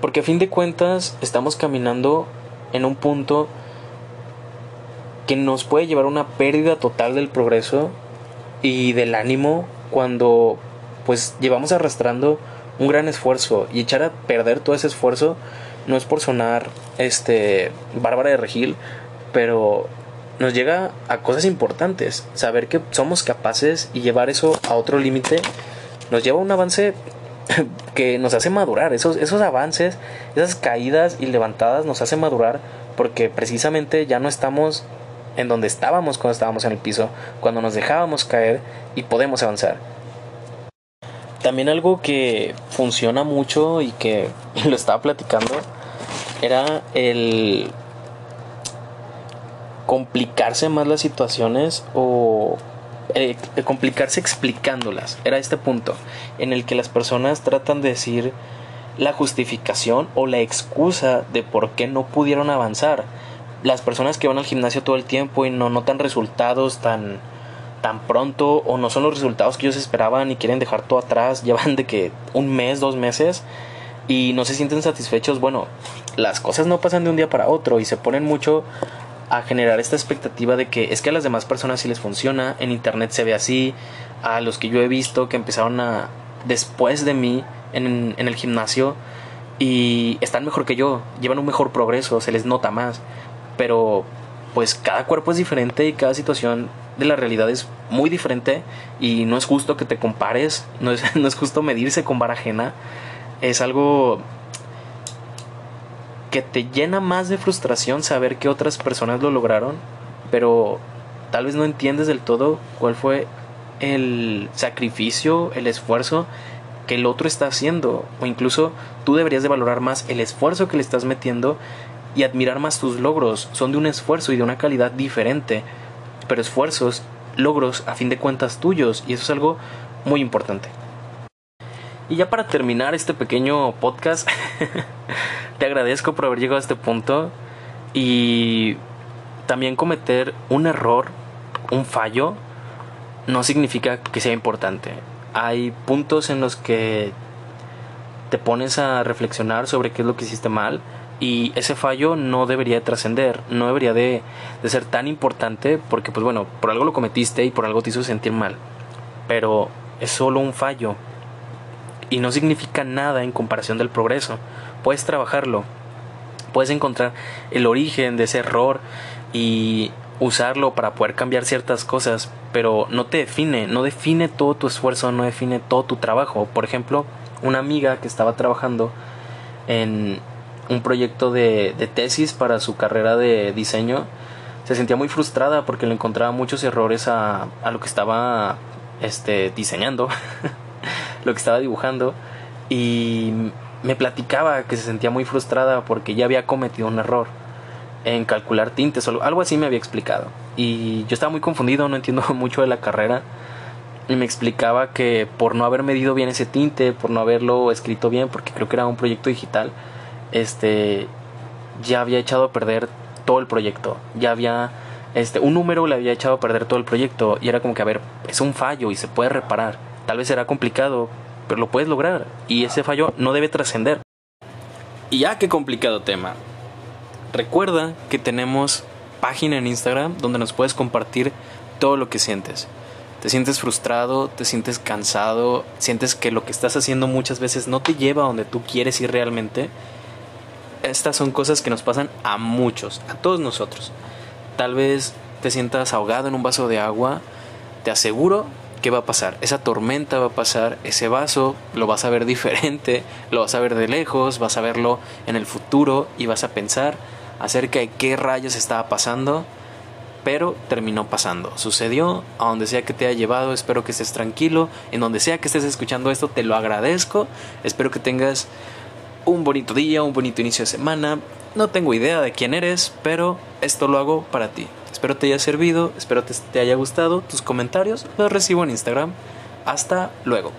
porque 0.05 0.19
a 0.19 0.23
fin 0.23 0.37
de 0.37 0.49
cuentas 0.49 1.17
estamos 1.23 1.55
caminando 1.55 2.27
en 2.73 2.85
un 2.85 2.93
punto 2.93 3.47
que 5.25 5.35
nos 5.35 5.63
puede 5.63 5.87
llevar 5.87 6.05
a 6.05 6.09
una 6.09 6.27
pérdida 6.27 6.75
total 6.75 7.15
del 7.15 7.27
progreso 7.27 7.89
y 8.61 8.93
del 8.93 9.15
ánimo 9.15 9.65
cuando 9.89 10.59
pues 11.07 11.33
llevamos 11.39 11.71
arrastrando 11.71 12.39
un 12.77 12.87
gran 12.87 13.07
esfuerzo 13.07 13.65
y 13.73 13.79
echar 13.79 14.03
a 14.03 14.11
perder 14.11 14.59
todo 14.59 14.75
ese 14.75 14.85
esfuerzo 14.85 15.37
no 15.87 15.97
es 15.97 16.05
por 16.05 16.19
sonar 16.19 16.67
este 16.99 17.71
Bárbara 17.99 18.29
de 18.29 18.37
Regil, 18.37 18.75
pero 19.33 19.87
nos 20.37 20.53
llega 20.53 20.91
a 21.07 21.23
cosas 21.23 21.45
importantes. 21.45 22.27
Saber 22.35 22.67
que 22.67 22.79
somos 22.91 23.23
capaces 23.23 23.89
y 23.95 24.01
llevar 24.01 24.29
eso 24.29 24.59
a 24.69 24.75
otro 24.75 24.99
límite 24.99 25.41
nos 26.11 26.23
lleva 26.23 26.37
a 26.37 26.43
un 26.43 26.51
avance 26.51 26.93
que 27.95 28.17
nos 28.17 28.33
hace 28.33 28.49
madurar. 28.49 28.93
Esos, 28.93 29.17
esos 29.17 29.41
avances, 29.41 29.97
esas 30.35 30.55
caídas 30.55 31.17
y 31.19 31.27
levantadas 31.27 31.85
nos 31.85 32.01
hace 32.01 32.15
madurar 32.15 32.59
porque 32.95 33.29
precisamente 33.29 34.05
ya 34.05 34.19
no 34.19 34.29
estamos 34.29 34.83
en 35.37 35.47
donde 35.47 35.67
estábamos 35.67 36.17
cuando 36.17 36.31
estábamos 36.31 36.63
en 36.65 36.71
el 36.71 36.77
piso, 36.77 37.09
cuando 37.41 37.61
nos 37.61 37.73
dejábamos 37.73 38.25
caer 38.25 38.61
y 38.95 39.03
podemos 39.03 39.43
avanzar. 39.43 39.77
También 41.41 41.69
algo 41.69 42.01
que 42.01 42.55
funciona 42.69 43.23
mucho 43.23 43.81
y 43.81 43.91
que 43.91 44.29
lo 44.65 44.75
estaba 44.75 45.01
platicando 45.01 45.53
era 46.41 46.81
el 46.93 47.69
complicarse 49.85 50.69
más 50.69 50.87
las 50.87 51.01
situaciones 51.01 51.83
o 51.93 52.57
eh, 53.13 53.35
complicarse 53.63 54.19
explicándolas. 54.19 55.17
Era 55.23 55.37
este 55.37 55.57
punto 55.57 55.95
en 56.37 56.53
el 56.53 56.65
que 56.65 56.75
las 56.75 56.89
personas 56.89 57.41
tratan 57.41 57.81
de 57.81 57.89
decir 57.89 58.33
la 58.97 59.13
justificación 59.13 60.07
o 60.15 60.27
la 60.27 60.39
excusa 60.39 61.23
de 61.33 61.43
por 61.43 61.71
qué 61.71 61.87
no 61.87 62.05
pudieron 62.05 62.49
avanzar. 62.49 63.03
Las 63.63 63.81
personas 63.81 64.17
que 64.17 64.27
van 64.27 64.37
al 64.37 64.45
gimnasio 64.45 64.83
todo 64.83 64.95
el 64.95 65.03
tiempo 65.03 65.45
y 65.45 65.49
no 65.49 65.69
notan 65.69 65.99
resultados 65.99 66.79
tan 66.79 67.19
tan 67.81 67.99
pronto 67.99 68.63
o 68.65 68.79
no 68.79 68.89
son 68.89 69.03
los 69.03 69.13
resultados 69.13 69.57
que 69.57 69.67
ellos 69.67 69.77
esperaban 69.77 70.31
y 70.31 70.37
quieren 70.37 70.57
dejar 70.57 70.81
todo 70.81 70.97
atrás, 70.97 71.43
llevan 71.43 71.75
de 71.75 71.85
que 71.85 72.11
un 72.33 72.49
mes, 72.49 72.79
dos 72.79 72.95
meses 72.95 73.43
y 74.07 74.33
no 74.33 74.43
se 74.43 74.55
sienten 74.55 74.81
satisfechos, 74.81 75.39
bueno, 75.39 75.67
las 76.15 76.39
cosas 76.39 76.65
no 76.65 76.79
pasan 76.79 77.03
de 77.03 77.11
un 77.11 77.15
día 77.15 77.29
para 77.29 77.47
otro 77.47 77.79
y 77.79 77.85
se 77.85 77.97
ponen 77.97 78.23
mucho 78.23 78.63
a 79.29 79.41
generar 79.41 79.79
esta 79.79 79.95
expectativa 79.95 80.55
de 80.55 80.67
que 80.67 80.93
es 80.93 81.01
que 81.01 81.09
a 81.09 81.13
las 81.13 81.23
demás 81.23 81.45
personas 81.45 81.79
sí 81.79 81.87
les 81.87 81.99
funciona, 81.99 82.55
en 82.59 82.71
internet 82.71 83.11
se 83.11 83.23
ve 83.23 83.33
así, 83.33 83.73
a 84.21 84.41
los 84.41 84.57
que 84.57 84.69
yo 84.69 84.81
he 84.81 84.87
visto 84.87 85.29
que 85.29 85.35
empezaron 85.35 85.79
a 85.79 86.09
después 86.45 87.05
de 87.05 87.13
mí 87.13 87.43
en, 87.73 88.13
en 88.17 88.27
el 88.27 88.35
gimnasio 88.35 88.95
y 89.57 90.17
están 90.21 90.45
mejor 90.45 90.65
que 90.65 90.75
yo, 90.75 91.01
llevan 91.21 91.39
un 91.39 91.45
mejor 91.45 91.71
progreso, 91.71 92.21
se 92.21 92.31
les 92.31 92.45
nota 92.45 92.71
más, 92.71 93.01
pero 93.57 94.05
pues 94.53 94.75
cada 94.75 95.05
cuerpo 95.05 95.31
es 95.31 95.37
diferente 95.37 95.87
y 95.87 95.93
cada 95.93 96.13
situación 96.13 96.69
de 96.97 97.05
la 97.05 97.15
realidad 97.15 97.49
es 97.49 97.67
muy 97.89 98.09
diferente 98.09 98.63
y 98.99 99.25
no 99.25 99.37
es 99.37 99.45
justo 99.45 99.77
que 99.77 99.85
te 99.85 99.97
compares, 99.97 100.65
no 100.79 100.91
es, 100.91 101.03
no 101.15 101.27
es 101.27 101.35
justo 101.35 101.61
medirse 101.61 102.03
con 102.03 102.19
vara 102.19 102.33
ajena, 102.33 102.73
es 103.41 103.61
algo 103.61 104.21
que 106.35 106.41
te 106.41 106.65
llena 106.65 106.99
más 106.99 107.29
de 107.29 107.37
frustración 107.37 108.03
saber 108.03 108.35
que 108.35 108.49
otras 108.49 108.77
personas 108.77 109.21
lo 109.21 109.31
lograron, 109.31 109.75
pero 110.31 110.79
tal 111.31 111.45
vez 111.45 111.55
no 111.55 111.63
entiendes 111.63 112.07
del 112.07 112.19
todo 112.19 112.59
cuál 112.77 112.93
fue 112.93 113.25
el 113.79 114.49
sacrificio, 114.53 115.53
el 115.55 115.65
esfuerzo 115.65 116.27
que 116.87 116.95
el 116.95 117.05
otro 117.05 117.29
está 117.29 117.47
haciendo, 117.47 118.03
o 118.19 118.25
incluso 118.25 118.73
tú 119.05 119.15
deberías 119.15 119.43
de 119.43 119.47
valorar 119.47 119.79
más 119.79 120.03
el 120.09 120.19
esfuerzo 120.19 120.67
que 120.67 120.75
le 120.75 120.81
estás 120.81 121.05
metiendo 121.05 121.57
y 122.17 122.23
admirar 122.23 122.59
más 122.59 122.79
tus 122.79 122.99
logros, 122.99 123.47
son 123.53 123.71
de 123.71 123.77
un 123.77 123.85
esfuerzo 123.85 124.33
y 124.33 124.35
de 124.35 124.43
una 124.43 124.57
calidad 124.57 124.91
diferente 124.91 125.63
pero 126.27 126.41
esfuerzos, 126.41 127.01
logros 127.37 127.87
a 127.87 127.95
fin 127.95 128.09
de 128.09 128.17
cuentas 128.17 128.59
tuyos. 128.59 129.05
Y 129.07 129.13
eso 129.13 129.23
es 129.23 129.29
algo 129.29 129.57
muy 130.03 130.19
importante. 130.19 130.67
Y 132.09 132.17
ya 132.17 132.29
para 132.29 132.47
terminar 132.47 132.93
este 132.93 133.13
pequeño 133.13 133.71
podcast, 133.75 134.27
te 135.57 135.65
agradezco 135.65 136.13
por 136.13 136.25
haber 136.25 136.39
llegado 136.39 136.57
a 136.57 136.59
este 136.59 136.75
punto 136.75 137.31
y 137.93 138.77
también 139.45 139.75
cometer 139.75 140.33
un 140.49 140.67
error, 140.67 141.07
un 141.71 141.85
fallo, 141.85 142.33
no 143.27 143.43
significa 143.43 143.97
que 143.97 144.19
sea 144.19 144.33
importante. 144.33 144.91
Hay 145.33 145.71
puntos 145.85 146.29
en 146.29 146.41
los 146.41 146.55
que 146.55 147.11
te 148.29 148.37
pones 148.37 148.79
a 148.79 149.03
reflexionar 149.03 149.67
sobre 149.67 149.91
qué 149.91 150.01
es 150.01 150.05
lo 150.05 150.15
que 150.15 150.25
hiciste 150.25 150.49
mal 150.49 150.81
y 151.19 151.53
ese 151.55 151.75
fallo 151.75 152.15
no 152.15 152.45
debería 152.45 152.83
trascender, 152.83 153.39
no 153.49 153.67
debería 153.67 153.93
de, 153.93 154.21
de, 154.61 154.69
ser 154.69 154.83
tan 154.83 155.07
importante 155.07 155.79
porque 155.89 156.11
pues 156.11 156.23
bueno, 156.23 156.45
por 156.59 156.71
algo 156.71 156.83
lo 156.83 156.93
cometiste 156.93 157.45
y 157.45 157.51
por 157.51 157.65
algo 157.65 157.81
te 157.81 157.91
hizo 157.91 158.03
sentir 158.03 158.33
mal, 158.33 158.55
pero 159.27 159.69
es 160.01 160.11
solo 160.11 160.41
un 160.41 160.53
fallo 160.53 160.95
y 162.09 162.19
no 162.19 162.31
significa 162.31 162.83
nada 162.83 163.23
en 163.23 163.31
comparación 163.31 163.77
del 163.77 163.89
progreso. 163.89 164.37
Puedes 164.83 165.05
trabajarlo, 165.05 165.63
puedes 166.53 166.69
encontrar 166.69 167.13
el 167.51 167.65
origen 167.65 168.17
de 168.17 168.25
ese 168.25 168.39
error 168.39 168.79
y 169.33 169.91
usarlo 170.19 170.73
para 170.73 170.95
poder 170.95 171.15
cambiar 171.15 171.45
ciertas 171.45 171.83
cosas, 171.83 172.31
pero 172.51 172.87
no 172.89 173.05
te 173.05 173.17
define, 173.17 173.67
no 173.67 173.83
define 173.83 174.29
todo 174.29 174.55
tu 174.55 174.67
esfuerzo, 174.67 175.11
no 175.11 175.23
define 175.23 175.59
todo 175.59 175.83
tu 175.83 175.97
trabajo. 175.97 176.47
Por 176.53 176.63
ejemplo, 176.63 177.05
una 177.41 177.59
amiga 177.59 177.97
que 177.97 178.07
estaba 178.07 178.35
trabajando 178.35 178.91
en 179.67 180.19
un 180.69 180.81
proyecto 180.81 181.31
de, 181.31 181.73
tesis 181.93 182.33
para 182.33 182.59
su 182.59 182.75
carrera 182.75 183.17
de 183.17 183.51
diseño, 183.53 184.05
se 184.63 184.75
sentía 184.75 184.95
muy 184.95 185.09
frustrada 185.09 185.65
porque 185.65 185.85
le 185.85 185.93
encontraba 185.93 186.31
muchos 186.31 186.63
errores 186.63 187.07
a, 187.07 187.47
a 187.63 187.71
lo 187.71 187.79
que 187.79 187.85
estaba 187.85 188.57
este, 189.01 189.51
diseñando, 189.55 190.07
lo 191.25 191.33
que 191.33 191.37
estaba 191.37 191.59
dibujando, 191.59 192.13
y 192.69 193.33
me 193.83 193.95
platicaba 193.95 194.63
que 194.63 194.77
se 194.77 194.83
sentía 194.83 195.09
muy 195.09 195.25
frustrada 195.25 195.81
porque 195.85 196.15
ya 196.15 196.25
había 196.25 196.45
cometido 196.47 196.87
un 196.87 196.97
error 196.97 197.27
en 198.05 198.25
calcular 198.25 198.69
tintes 198.69 199.07
o 199.07 199.21
algo 199.21 199.41
así 199.41 199.57
me 199.57 199.65
había 199.65 199.77
explicado. 199.77 200.27
y 200.55 201.05
yo 201.05 201.13
estaba 201.13 201.31
muy 201.31 201.41
confundido, 201.41 201.89
no 201.89 201.95
entiendo 201.95 202.23
mucho 202.33 202.61
de 202.61 202.67
la 202.67 202.77
carrera. 202.77 203.21
Y 204.07 204.15
me 204.15 204.25
explicaba 204.25 204.91
que 204.91 205.27
por 205.37 205.55
no 205.55 205.65
haber 205.65 205.81
medido 205.81 206.13
bien 206.13 206.29
ese 206.29 206.45
tinte, 206.45 206.93
por 206.93 207.09
no 207.09 207.19
haberlo 207.21 207.71
escrito 207.71 208.11
bien, 208.11 208.29
porque 208.29 208.51
creo 208.53 208.69
que 208.69 208.75
era 208.75 208.85
un 208.85 208.95
proyecto 208.95 209.29
digital, 209.29 209.71
este 210.31 211.07
ya 211.83 212.01
había 212.01 212.19
echado 212.19 212.45
a 212.45 212.51
perder 212.51 212.87
todo 213.25 213.39
el 213.39 213.47
proyecto. 213.47 213.97
Ya 214.13 214.31
había 214.31 214.71
este 215.15 215.39
un 215.39 215.53
número 215.55 215.87
le 215.87 215.95
había 215.95 216.11
echado 216.11 216.35
a 216.35 216.39
perder 216.39 216.65
todo 216.65 216.77
el 216.77 216.85
proyecto 216.85 217.37
y 217.41 217.49
era 217.49 217.61
como 217.61 217.73
que 217.73 217.81
a 217.81 217.85
ver, 217.85 218.01
es 218.27 218.41
un 218.41 218.53
fallo 218.53 218.91
y 218.91 218.95
se 218.95 219.07
puede 219.07 219.29
reparar. 219.29 219.77
Tal 220.05 220.17
vez 220.17 220.27
será 220.27 220.45
complicado, 220.45 221.09
pero 221.47 221.59
lo 221.59 221.67
puedes 221.67 221.89
lograr 221.89 222.25
y 222.47 222.65
ese 222.65 222.83
fallo 222.83 223.13
no 223.17 223.33
debe 223.33 223.49
trascender. 223.49 224.01
Y 225.09 225.19
ya 225.19 225.37
qué 225.37 225.49
complicado 225.49 226.01
tema. 226.01 226.33
Recuerda 227.33 227.93
que 228.09 228.19
tenemos 228.19 228.83
página 229.21 229.57
en 229.57 229.67
Instagram 229.67 230.17
donde 230.17 230.39
nos 230.39 230.53
puedes 230.53 230.73
compartir 230.73 231.31
todo 231.79 231.97
lo 231.97 232.09
que 232.09 232.19
sientes. 232.19 232.67
Te 233.21 233.29
sientes 233.29 233.59
frustrado, 233.59 234.27
te 234.27 234.45
sientes 234.45 234.77
cansado, 234.77 235.65
sientes 235.79 236.13
que 236.13 236.31
lo 236.31 236.45
que 236.45 236.51
estás 236.51 236.75
haciendo 236.77 237.07
muchas 237.07 237.39
veces 237.39 237.67
no 237.67 237.81
te 237.81 237.95
lleva 237.95 238.23
a 238.23 238.27
donde 238.27 238.45
tú 238.45 238.61
quieres 238.61 239.01
ir 239.01 239.11
realmente. 239.11 239.69
Estas 240.83 241.15
son 241.15 241.31
cosas 241.31 241.63
que 241.63 241.71
nos 241.71 241.81
pasan 241.81 242.09
a 242.23 242.37
muchos, 242.37 243.01
a 243.09 243.15
todos 243.15 243.39
nosotros. 243.39 243.91
Tal 244.57 244.75
vez 244.75 245.13
te 245.41 245.49
sientas 245.49 245.93
ahogado 245.93 246.27
en 246.27 246.35
un 246.35 246.43
vaso 246.43 246.67
de 246.67 246.79
agua, 246.79 247.21
te 247.83 247.89
aseguro 247.89 248.45
que 248.85 248.91
va 248.91 248.99
a 248.99 249.05
pasar. 249.05 249.35
Esa 249.41 249.57
tormenta 249.57 250.19
va 250.19 250.27
a 250.27 250.29
pasar, 250.29 250.77
ese 250.83 251.07
vaso 251.07 251.55
lo 251.73 251.87
vas 251.87 252.05
a 252.05 252.11
ver 252.11 252.27
diferente, 252.27 253.01
lo 253.31 253.39
vas 253.41 253.55
a 253.55 253.59
ver 253.59 253.73
de 253.73 253.87
lejos, 253.87 254.37
vas 254.37 254.57
a 254.57 254.61
verlo 254.61 254.99
en 255.25 255.35
el 255.35 255.47
futuro 255.47 256.07
y 256.19 256.27
vas 256.27 256.43
a 256.43 256.49
pensar 256.49 256.93
acerca 257.39 257.79
de 257.79 257.87
qué 257.87 258.15
rayos 258.15 258.55
estaba 258.55 258.87
pasando, 258.87 259.43
pero 260.23 260.55
terminó 260.69 261.07
pasando. 261.07 261.57
Sucedió, 261.57 262.23
a 262.37 262.45
donde 262.45 262.67
sea 262.67 262.83
que 262.83 262.93
te 262.93 263.07
haya 263.07 263.17
llevado, 263.17 263.53
espero 263.53 263.83
que 263.83 263.91
estés 263.91 264.13
tranquilo, 264.13 264.69
en 264.91 264.99
donde 264.99 265.19
sea 265.19 265.39
que 265.39 265.47
estés 265.47 265.63
escuchando 265.63 266.11
esto, 266.11 266.27
te 266.27 266.43
lo 266.43 266.55
agradezco, 266.55 267.25
espero 267.63 267.89
que 267.89 267.97
tengas 267.97 268.47
un 269.25 269.43
bonito 269.43 269.73
día, 269.73 270.03
un 270.03 270.13
bonito 270.13 270.41
inicio 270.41 270.61
de 270.61 270.67
semana. 270.67 271.17
No 271.55 271.69
tengo 271.69 271.95
idea 271.95 272.21
de 272.21 272.33
quién 272.33 272.53
eres, 272.53 272.93
pero 273.01 273.39
esto 273.61 273.87
lo 273.87 273.97
hago 273.97 274.25
para 274.25 274.49
ti. 274.49 274.67
Espero 275.05 275.17
te 275.17 275.27
haya 275.27 275.37
servido, 275.37 275.93
espero 275.99 276.23
te, 276.23 276.33
te 276.51 276.59
haya 276.59 276.73
gustado. 276.73 277.21
Tus 277.21 277.43
comentarios 277.43 278.07
los 278.17 278.31
recibo 278.31 278.63
en 278.63 278.71
Instagram. 278.71 279.11
Hasta 279.63 280.09
luego. 280.23 280.51